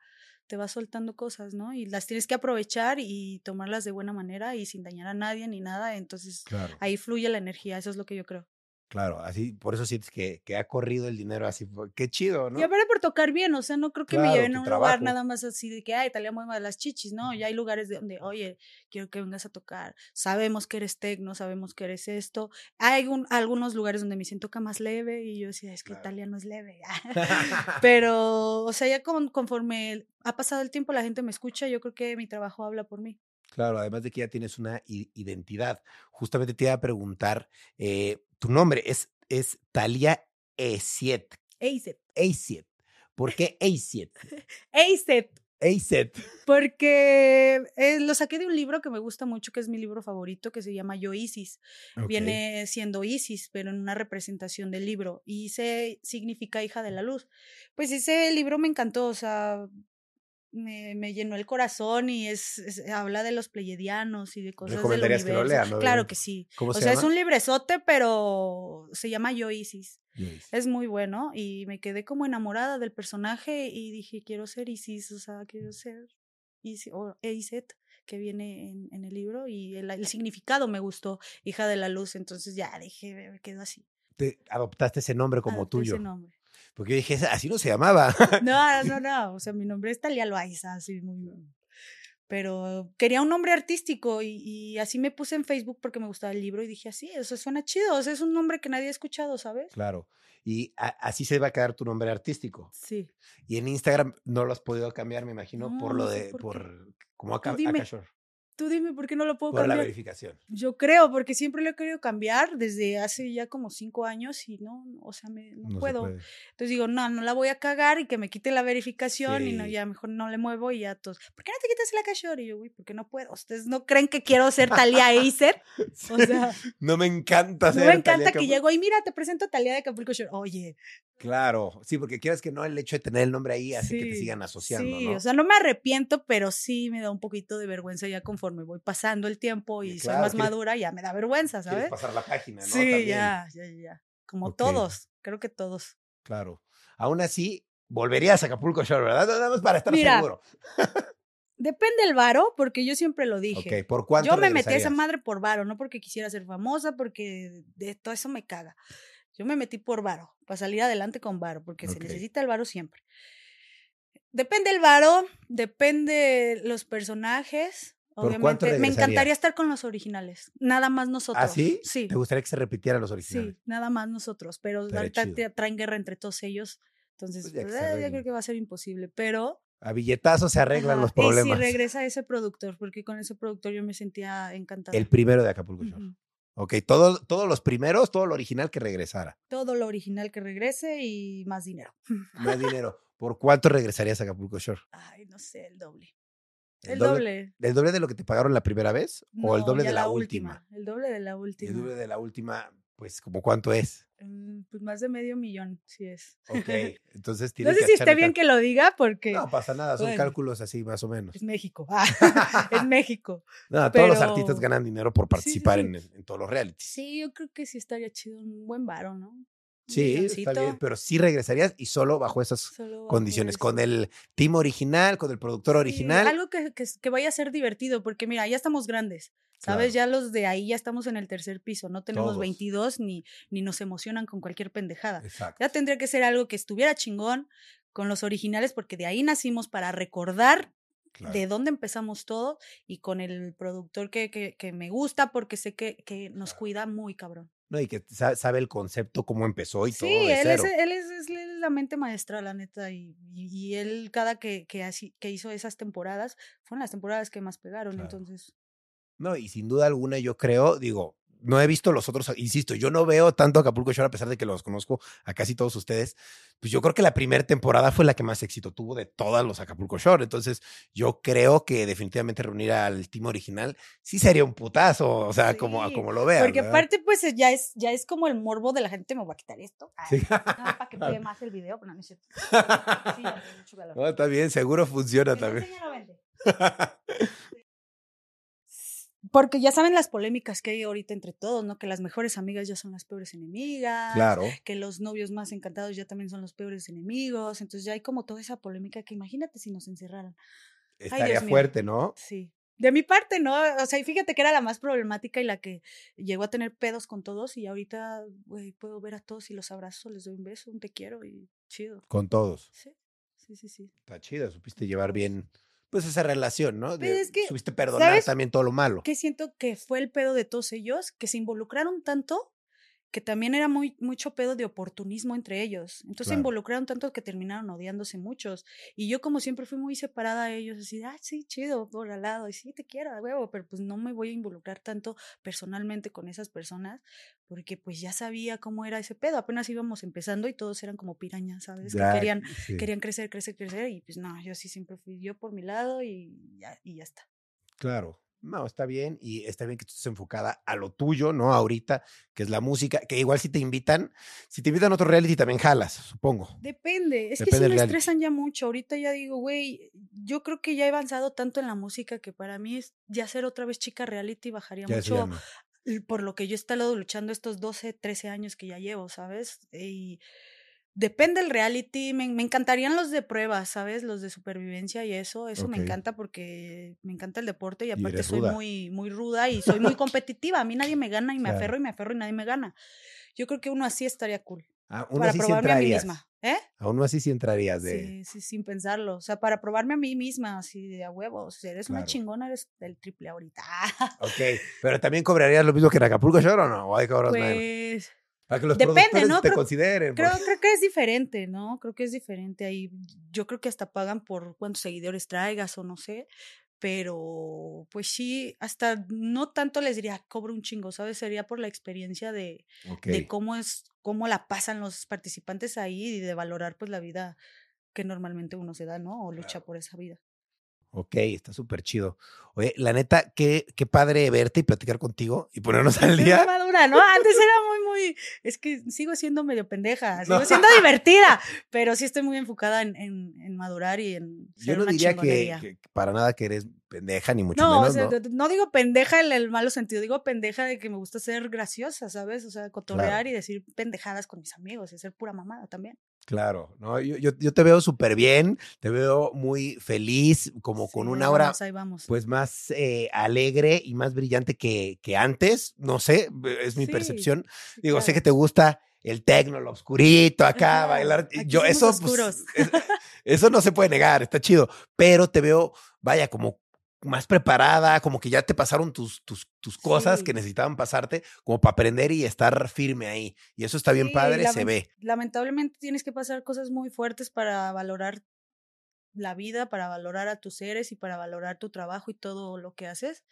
[0.47, 1.73] te va soltando cosas, ¿no?
[1.73, 5.49] Y las tienes que aprovechar y tomarlas de buena manera y sin dañar a nadie
[5.49, 6.49] ni nada, entonces
[6.79, 8.47] ahí fluye la energía, eso es lo que yo creo.
[8.89, 12.61] Claro, así, por eso sientes que, que, ha corrido el dinero así, qué chido, ¿no?
[12.61, 15.03] Y aparte por tocar bien, o sea, no creo que me lleven a un lugar
[15.03, 17.35] nada más así de que, ay, Italia mueve las chichis, ¿no?
[17.35, 18.59] Ya hay lugares de donde, oye,
[18.89, 22.51] quiero que vengas a tocar, sabemos que eres tecno, sabemos que eres esto.
[22.79, 26.25] Hay algunos lugares donde me siento que más leve y yo decía, es que Italia
[26.27, 26.81] no es leve.
[27.83, 31.95] Pero, o sea, ya conforme ha pasado el tiempo, la gente me escucha, yo creo
[31.95, 33.19] que mi trabajo habla por mí.
[33.57, 35.83] Claro, además de que ya tienes una identidad.
[36.11, 37.49] Justamente te iba a preguntar,
[37.79, 40.29] eh, tu nombre es, es Talia
[40.59, 41.35] Esiet.
[41.59, 41.99] Eiset.
[42.15, 42.67] Eiset.
[43.15, 44.13] ¿Por qué Eiset?
[44.73, 45.43] Eiset.
[45.59, 46.15] Eiset.
[46.45, 50.03] Porque eh, lo saqué de un libro que me gusta mucho, que es mi libro
[50.03, 51.59] favorito, que se llama Yo Isis.
[52.09, 55.23] Viene siendo Isis, pero en una representación del libro.
[55.25, 57.27] Y se significa hija de la luz.
[57.75, 59.67] Pues ese libro me encantó, o sea,
[60.57, 65.01] me, me, llenó el corazón y es, habla de los pleyedianos y de cosas del
[65.01, 65.27] universo.
[65.27, 65.79] Que lo lea, ¿no?
[65.79, 66.49] Claro que sí.
[66.59, 70.01] o sea, es un librezote, pero se llama Yo Isis.
[70.51, 75.13] Es muy bueno y me quedé como enamorada del personaje y dije, quiero ser Isis,
[75.13, 76.09] o sea, quiero ser
[76.63, 77.77] Isis, o Eiset,
[78.07, 81.91] que viene en, en el libro y el, el, significado me gustó, hija de la
[81.91, 83.87] luz, entonces ya dije, me quedo así.
[84.17, 85.95] Te adoptaste ese nombre como Adopté tuyo.
[85.97, 86.36] Ese nombre.
[86.77, 88.15] Porque yo dije, así no se llamaba.
[88.45, 89.35] No, no, no.
[89.35, 91.33] O sea, mi nombre es Talia Loaiza, así muy.
[92.29, 96.43] Pero quería un nombre artístico y, así me puse en Facebook porque me gustaba el
[96.43, 97.95] libro y dije así, eso suena chido.
[97.95, 99.73] O sea, es un nombre que nadie ha escuchado, ¿sabes?
[99.73, 100.07] Claro.
[100.45, 102.71] Y así se va a quedar tu nombre artístico.
[102.75, 103.09] Sí.
[103.49, 106.33] Y en Instagram no lo has podido cambiar, me imagino, por lo de.
[106.39, 107.57] por, como acá,
[108.57, 109.69] Tú dime por qué no lo puedo cambiar.
[109.69, 110.39] Por la verificación.
[110.49, 114.59] Yo creo, porque siempre lo he querido cambiar desde hace ya como cinco años y
[114.59, 116.07] no, o sea, me, no, puedo.
[116.07, 119.53] Entonces digo, no, no la voy a cagar y que me quite la verificación y
[119.53, 122.03] no, ya mejor no le muevo y ya todos, ¿por qué no te quitas la
[122.03, 122.41] cachor?
[122.41, 123.33] Y yo, güey, ¿por qué no puedo?
[123.33, 125.63] ¿Ustedes no creen que quiero ser Talia Eiser?
[126.11, 126.53] O sea.
[126.81, 129.75] no me encanta ser No me encanta que llego y mira, te presento a Talia
[129.75, 130.31] de Capulco Shore.
[130.33, 130.77] Oye.
[131.19, 134.05] Claro, sí, porque quieras que no, el hecho de tener el nombre ahí hace que
[134.05, 134.99] te sigan asociando.
[134.99, 138.21] Sí, o sea, no me arrepiento, pero sí me da un poquito de vergüenza ya
[138.21, 141.89] conforme voy pasando el tiempo y soy más madura, ya me da vergüenza, ¿sabes?
[141.89, 142.67] pasar la página, ¿no?
[142.67, 144.03] Sí, ya, ya, ya.
[144.27, 145.97] Como todos, creo que todos.
[146.23, 146.63] Claro.
[146.99, 149.27] Aún así, volverías a Acapulco Shore, ¿verdad?
[149.27, 150.41] Nada más para estar seguro.
[151.59, 153.81] Depende el varo, porque yo siempre lo dije.
[153.81, 156.45] Ok, ¿por cuánto Yo me metí a esa madre por varo, no porque quisiera ser
[156.45, 158.77] famosa, porque de todo eso me caga.
[159.33, 162.65] Yo me metí por varo, para salir adelante con varo, porque se necesita el varo
[162.65, 163.03] siempre.
[164.33, 171.09] Depende el varo, depende los personajes, Obviamente, me encantaría estar con los originales, nada más
[171.09, 171.45] ¿Ah, nosotros.
[171.45, 171.81] ¿Ah, sí?
[171.85, 172.09] Sí.
[172.09, 173.57] ¿Te gustaría que se repitieran los originales?
[173.57, 178.01] Sí, nada más nosotros, pero ahorita traen guerra entre todos ellos, entonces pues, pues, eh,
[178.03, 179.63] yo creo que va a ser imposible, pero...
[179.81, 181.59] A billetazos se arreglan los problemas.
[181.59, 184.97] Y si regresa ese productor, porque con ese productor yo me sentía encantada.
[184.97, 186.15] El primero de Acapulco Shore.
[186.55, 189.39] Ok, todo, todos los primeros, todo lo original que regresara.
[189.49, 191.95] Todo lo original que regrese y más dinero.
[192.33, 192.99] Más dinero.
[193.19, 194.81] ¿Por cuánto regresarías a Acapulco Shore?
[194.91, 196.16] Ay, no sé, el doble.
[196.89, 199.25] El, doble, ¿El doble de lo que te pagaron la primera vez?
[199.43, 200.65] ¿O el doble de la, última?
[200.71, 201.71] El doble de la última.
[201.71, 204.07] El doble de la última, pues, ¿como cuánto es?
[204.21, 206.39] Mm, pues más de medio millón, sí es.
[206.49, 206.69] Ok,
[207.15, 209.33] entonces tienes No sé si esté bien que lo diga porque...
[209.33, 211.37] No pasa nada, son cálculos así más o menos.
[211.37, 211.87] Es México,
[212.71, 213.45] es México.
[213.69, 216.89] No, todos los artistas ganan dinero por participar En, en, todos los realities.
[216.89, 219.35] Sí, yo creo que sí estaría chido, un buen varo, ¿no?
[219.87, 222.73] Sí, está bien, pero sí regresarías y solo bajo esas
[223.09, 226.27] condiciones, con el team original, con el productor original.
[226.27, 229.93] algo que, que, vaya a ser divertido, porque mira, ya estamos grandes, ¿sabes?
[229.93, 233.63] Ya los de ahí ya estamos en el tercer piso, no tenemos 22 ni, ni
[233.63, 235.23] nos emocionan con cualquier pendejada.
[235.61, 237.49] Ya tendría que ser algo que estuviera chingón
[237.93, 240.73] con los originales, porque de ahí nacimos para recordar
[241.33, 245.75] de dónde empezamos todo y con el productor que, que, que me gusta porque sé
[245.75, 247.51] que, que nos cuida muy cabrón.
[247.69, 250.09] No, y que sabe el concepto, cómo empezó y todo.
[250.09, 252.91] Sí, él, Es, él es, la mente maestra, la neta.
[252.93, 257.41] Y, y, él, cada que, que, así, que hizo esas temporadas, fueron las temporadas que
[257.41, 258.01] más pegaron.
[258.01, 258.55] Entonces.
[259.19, 262.91] No, y sin duda alguna, yo creo, digo, no he visto los otros, insisto, yo
[262.91, 266.17] no veo tanto Acapulco Shore a pesar de que los conozco a casi todos ustedes.
[266.59, 269.45] Pues yo creo que la primera temporada fue la que más éxito tuvo de todas
[269.45, 270.25] los Acapulco Shore.
[270.25, 270.63] Entonces,
[270.95, 275.81] yo creo que definitivamente reunir al team original sí sería un putazo, o sea, como,
[275.93, 276.45] como lo vean.
[276.45, 279.33] Porque aparte, pues ya es, ya es como el morbo de la gente, me voy
[279.33, 279.93] a quitar esto.
[279.97, 282.27] para que pegue más el video, pero no es cierto.
[283.17, 283.23] Sí,
[283.59, 285.69] mucho No, está bien, seguro funciona también.
[289.31, 291.79] porque ya saben las polémicas que hay ahorita entre todos, ¿no?
[291.79, 294.15] Que las mejores amigas ya son las peores enemigas.
[294.15, 294.43] Claro.
[294.65, 297.61] Que los novios más encantados ya también son los peores enemigos.
[297.61, 300.37] Entonces ya hay como toda esa polémica que imagínate si nos encerraran.
[300.99, 302.15] Estaría fuerte, ¿no?
[302.17, 302.53] Sí.
[302.79, 303.55] De mi parte, ¿no?
[303.83, 305.83] O sea, y fíjate que era la más problemática y la que
[306.17, 309.71] llegó a tener pedos con todos y ahorita, güey, puedo ver a todos y los
[309.71, 312.05] abrazo, les doy un beso, un te quiero y chido.
[312.09, 312.69] Con todos.
[312.73, 312.91] Sí,
[313.35, 313.91] sí, sí, sí.
[314.01, 315.49] Está chido, supiste llevar bien,
[316.03, 316.99] pues, esa relación, ¿no?
[316.99, 319.03] Pues, es que, supiste perdonar también todo lo malo.
[319.03, 322.53] Que siento que fue el pedo de todos ellos, que se involucraron tanto
[323.17, 326.03] que también era muy, mucho pedo de oportunismo entre ellos.
[326.03, 328.67] Entonces se involucraron tanto que terminaron odiándose muchos.
[328.95, 332.21] Y yo como siempre fui muy separada de ellos, así, ah, sí, chido, por al
[332.21, 335.17] lado, y sí, te quiero, a huevo, pero pues no me voy a involucrar tanto
[335.41, 337.01] personalmente con esas personas,
[337.49, 339.39] porque pues ya sabía cómo era ese pedo.
[339.39, 341.95] Apenas íbamos empezando y todos eran como pirañas, ¿sabes?
[341.95, 345.53] que querían, querían crecer, crecer, crecer, y pues no, yo sí siempre fui yo por
[345.53, 347.27] mi lado y ya, y ya está.
[347.79, 351.53] Claro, no, está bien y está bien que tú estés enfocada a lo tuyo, ¿no?
[351.53, 352.03] Ahorita,
[352.35, 354.13] que es la música, que igual si te invitan,
[354.49, 356.57] si te invitan a otro reality también jalas, supongo.
[356.61, 358.67] Depende, es que si me estresan ya mucho.
[358.67, 362.33] Ahorita ya digo, güey, yo creo que ya he avanzado tanto en la música que
[362.33, 365.29] para mí es ya ser otra vez chica reality bajaría mucho
[366.07, 369.61] por lo que yo he estado luchando estos 12, 13 años que ya llevo, ¿sabes?
[369.73, 370.21] Y
[370.97, 374.03] Depende del reality, me, encantarían los de pruebas, ¿sabes?
[374.03, 378.23] Los de supervivencia y eso, eso me encanta porque me encanta el deporte y aparte
[378.23, 380.59] soy muy, muy ruda y soy muy competitiva.
[380.59, 382.75] A mí nadie me gana y me aferro y me aferro y nadie me gana.
[383.35, 384.67] Yo creo que uno así estaría cool.
[384.89, 386.27] Ah, para probarme a mí misma.
[386.41, 386.57] ¿Eh?
[386.79, 388.01] A uno así sí entrarías de.
[388.01, 389.17] Sí, sí, sin pensarlo.
[389.17, 391.57] O sea, para probarme a mí misma, así de a huevos.
[391.57, 393.63] Si eres una chingona, eres del triple ahorita.
[394.21, 396.89] ok, pero también cobrarías lo mismo que en Acapulco Shore o no?
[396.89, 398.13] ¿O hay pues.
[398.47, 399.41] Para que los Depende, ¿no?
[399.41, 400.15] te consideren.
[400.15, 401.79] Creo, creo, que es diferente, ¿no?
[401.81, 402.91] Creo que es diferente ahí.
[403.33, 406.29] Yo creo que hasta pagan por cuántos seguidores traigas o no sé.
[406.79, 411.19] Pero, pues sí, hasta no tanto les diría, cobro un chingo, ¿sabes?
[411.19, 412.67] Sería por la experiencia de,
[413.03, 417.37] de cómo es, cómo la pasan los participantes ahí y de valorar pues la vida
[417.95, 419.25] que normalmente uno se da, ¿no?
[419.25, 420.19] O lucha por esa vida.
[420.99, 422.17] Ok, está súper chido.
[422.55, 426.43] Oye, la neta, qué, qué padre verte y platicar contigo y ponernos al día.
[426.47, 426.99] madura, ¿no?
[426.99, 428.17] Antes era muy, muy.
[428.43, 431.39] Es que sigo siendo medio pendeja, sigo siendo divertida,
[431.69, 434.49] pero sí estoy muy enfocada en, en, madurar y en.
[434.57, 437.95] Ser Yo no diría que, para nada que eres pendeja, ni mucho menos.
[437.95, 438.11] ¿no?
[438.31, 442.09] no digo pendeja en el malo sentido, digo pendeja de que me gusta ser graciosa,
[442.09, 442.47] ¿sabes?
[442.47, 445.99] O sea, cotorrear y decir pendejadas con mis amigos y ser pura mamada también.
[446.27, 447.01] Claro, ¿no?
[447.01, 451.53] Yo, yo, te veo súper bien, te veo muy feliz, como con una aura
[452.09, 456.29] pues más eh, alegre y más brillante que, que, antes, no sé,
[456.61, 457.47] es mi percepción.
[457.81, 461.29] Digo, sé que te gusta el tecno, lo oscurito, acá, bailar.
[461.47, 462.45] yo, eso, pues,
[463.25, 466.59] eso no se puede negar, está chido, pero te veo, vaya, como
[467.07, 471.61] más preparada, como que ya te pasaron tus, tus, tus cosas que necesitaban pasarte, como
[471.61, 473.37] para aprender y estar firme ahí.
[473.57, 474.89] Y eso está bien padre, se ve.
[474.99, 478.23] Lamentablemente tienes que pasar cosas muy fuertes para valorar
[479.15, 482.75] la vida, para valorar a tus seres y para valorar tu trabajo y todo lo
[482.75, 483.25] que haces.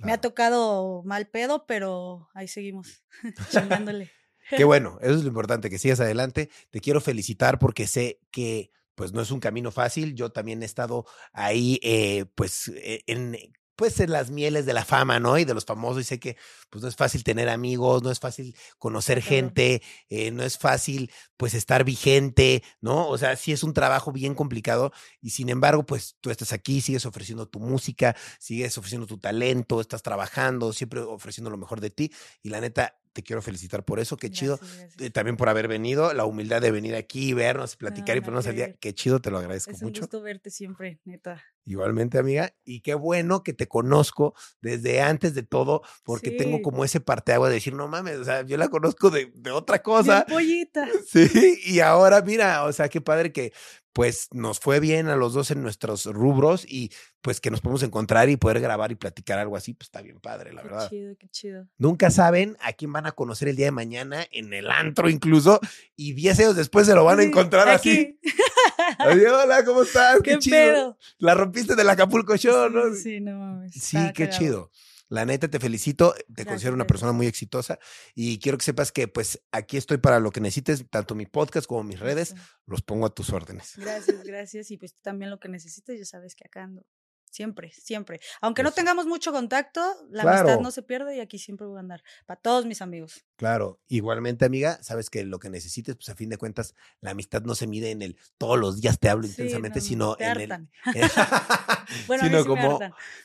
[0.00, 3.04] Me ha tocado mal pedo, pero ahí seguimos,
[3.50, 4.10] chingándole.
[4.50, 6.50] Qué bueno, eso es lo importante, que sigas adelante.
[6.70, 8.70] Te quiero felicitar porque sé que
[9.02, 10.14] pues no es un camino fácil.
[10.14, 13.36] Yo también he estado ahí, eh, pues, eh, en,
[13.74, 15.38] pues en las mieles de la fama, ¿no?
[15.38, 16.36] Y de los famosos, y sé que
[16.70, 21.10] pues no es fácil tener amigos, no es fácil conocer gente, eh, no es fácil
[21.36, 23.08] pues estar vigente, ¿no?
[23.08, 26.80] O sea, sí es un trabajo bien complicado y sin embargo, pues tú estás aquí,
[26.80, 31.90] sigues ofreciendo tu música, sigues ofreciendo tu talento, estás trabajando, siempre ofreciendo lo mejor de
[31.90, 34.58] ti y la neta, te quiero felicitar por eso, qué chido.
[34.98, 38.56] Eh, también por haber venido, la humildad de venir aquí, vernos, platicar y ponernos al
[38.56, 38.74] día.
[38.74, 39.86] Qué chido, te lo agradezco mucho.
[39.86, 41.42] Es un gusto verte siempre, neta.
[41.64, 42.54] Igualmente, amiga.
[42.64, 47.48] Y qué bueno que te conozco desde antes de todo, porque tengo como ese parteagua
[47.48, 50.26] de decir, no mames, o sea, yo la conozco de, de otra cosa.
[50.28, 50.88] pollita.
[51.06, 53.52] Sí, y ahora mira, o sea, qué padre que
[53.92, 56.90] pues nos fue bien a los dos en nuestros rubros y
[57.22, 60.20] pues que nos podemos encontrar y poder grabar y platicar algo así, pues está bien
[60.20, 60.90] padre, la verdad.
[60.90, 61.68] Qué chido, qué chido.
[61.78, 65.60] Nunca saben a quién van a conocer el día de mañana en el antro incluso
[65.96, 68.18] y 10 años después se lo van a encontrar así.
[68.98, 70.20] hola, ¿cómo estás?
[70.22, 70.98] Qué, chido.
[71.18, 72.94] La rompiste del Acapulco Show, ¿no?
[72.94, 73.72] Sí, no mames.
[73.72, 74.70] Sí, qué chido.
[75.08, 77.78] La neta, te felicito, te considero una persona muy exitosa
[78.14, 81.66] y quiero que sepas que pues aquí estoy para lo que necesites, tanto mi podcast
[81.66, 83.74] como mis redes, los pongo a tus órdenes.
[83.76, 84.70] Gracias, gracias.
[84.70, 86.86] Y pues también lo que necesites, ya sabes que acá ando.
[87.32, 88.20] Siempre, siempre.
[88.42, 89.80] Aunque no tengamos mucho contacto,
[90.10, 92.02] la amistad no se pierde y aquí siempre voy a andar.
[92.26, 93.24] Para todos mis amigos.
[93.36, 97.40] Claro, igualmente, amiga, sabes que lo que necesites, pues a fin de cuentas, la amistad
[97.40, 100.68] no se mide en el todos los días te hablo intensamente, sino en el.
[102.06, 102.78] bueno, sino como.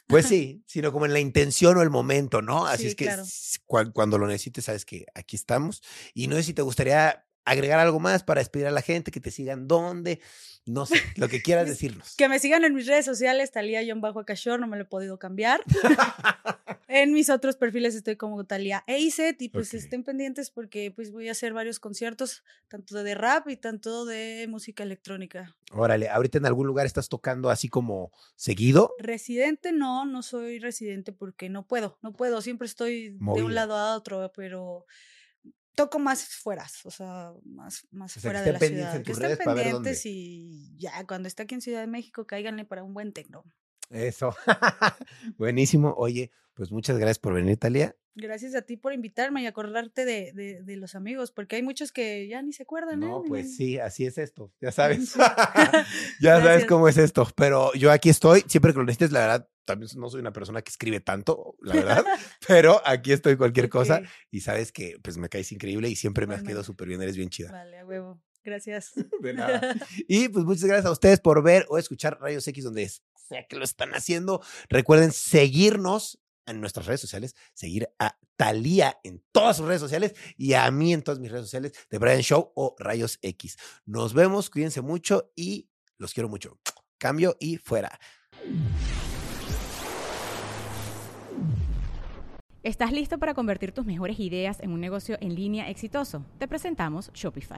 [0.08, 2.66] pues sí, sino como en la intención o el momento, ¿no?
[2.66, 3.14] Así es que
[3.66, 5.84] cuando lo necesites, sabes que aquí estamos.
[6.14, 9.22] Y no sé si te gustaría agregar algo más para despedir a la gente, que
[9.22, 10.20] te sigan dónde,
[10.66, 12.16] no sé, lo que quieras decirnos.
[12.18, 14.86] que me sigan en mis redes sociales, Talía John Bajo Acashor, no me lo he
[14.86, 15.62] podido cambiar.
[16.90, 21.30] en mis otros perfiles estoy como Talía Eiset y pues estén pendientes porque pues voy
[21.30, 25.56] a hacer varios conciertos, tanto de rap y tanto de música electrónica.
[25.72, 28.94] Órale, ahorita en algún lugar estás tocando así como seguido.
[29.00, 33.76] Residente no, no soy residente porque no puedo, no puedo, siempre estoy de un lado
[33.76, 34.86] a otro, pero
[35.78, 39.04] toco más fuera, o sea, más, más fuera de la ciudad.
[39.04, 42.96] Que estén pendientes y ya, cuando esté aquí en Ciudad de México, cáiganle para un
[42.96, 43.46] buen tecno.
[43.90, 44.36] Eso.
[45.38, 45.94] Buenísimo.
[45.98, 47.96] Oye, pues muchas gracias por venir, Talia.
[48.16, 52.28] Gracias a ti por invitarme y acordarte de, de, los amigos, porque hay muchos que
[52.28, 53.00] ya ni se acuerdan.
[53.00, 53.26] No, ¿eh?
[53.28, 55.14] pues sí, así es esto, ya sabes.
[56.20, 59.50] ya sabes cómo es esto, pero yo aquí estoy, siempre que lo necesites, la verdad,
[59.66, 62.06] también no soy una persona que escribe tanto, la verdad,
[62.48, 66.34] pero aquí estoy cualquier cosa y sabes que pues me caes increíble y siempre me
[66.34, 67.52] has quedado súper bien, eres bien chida.
[67.52, 68.20] Vale, a huevo.
[68.48, 68.94] Gracias.
[69.22, 69.76] De nada.
[70.08, 73.58] Y pues muchas gracias a ustedes por ver o escuchar Rayos X donde sea que
[73.58, 74.42] lo están haciendo.
[74.70, 80.54] Recuerden seguirnos en nuestras redes sociales, seguir a Talía en todas sus redes sociales y
[80.54, 83.58] a mí en todas mis redes sociales de Brian Show o Rayos X.
[83.86, 86.58] Nos vemos, cuídense mucho y los quiero mucho.
[86.98, 88.00] Cambio y fuera.
[92.64, 96.24] ¿Estás listo para convertir tus mejores ideas en un negocio en línea exitoso?
[96.38, 97.58] Te presentamos Shopify.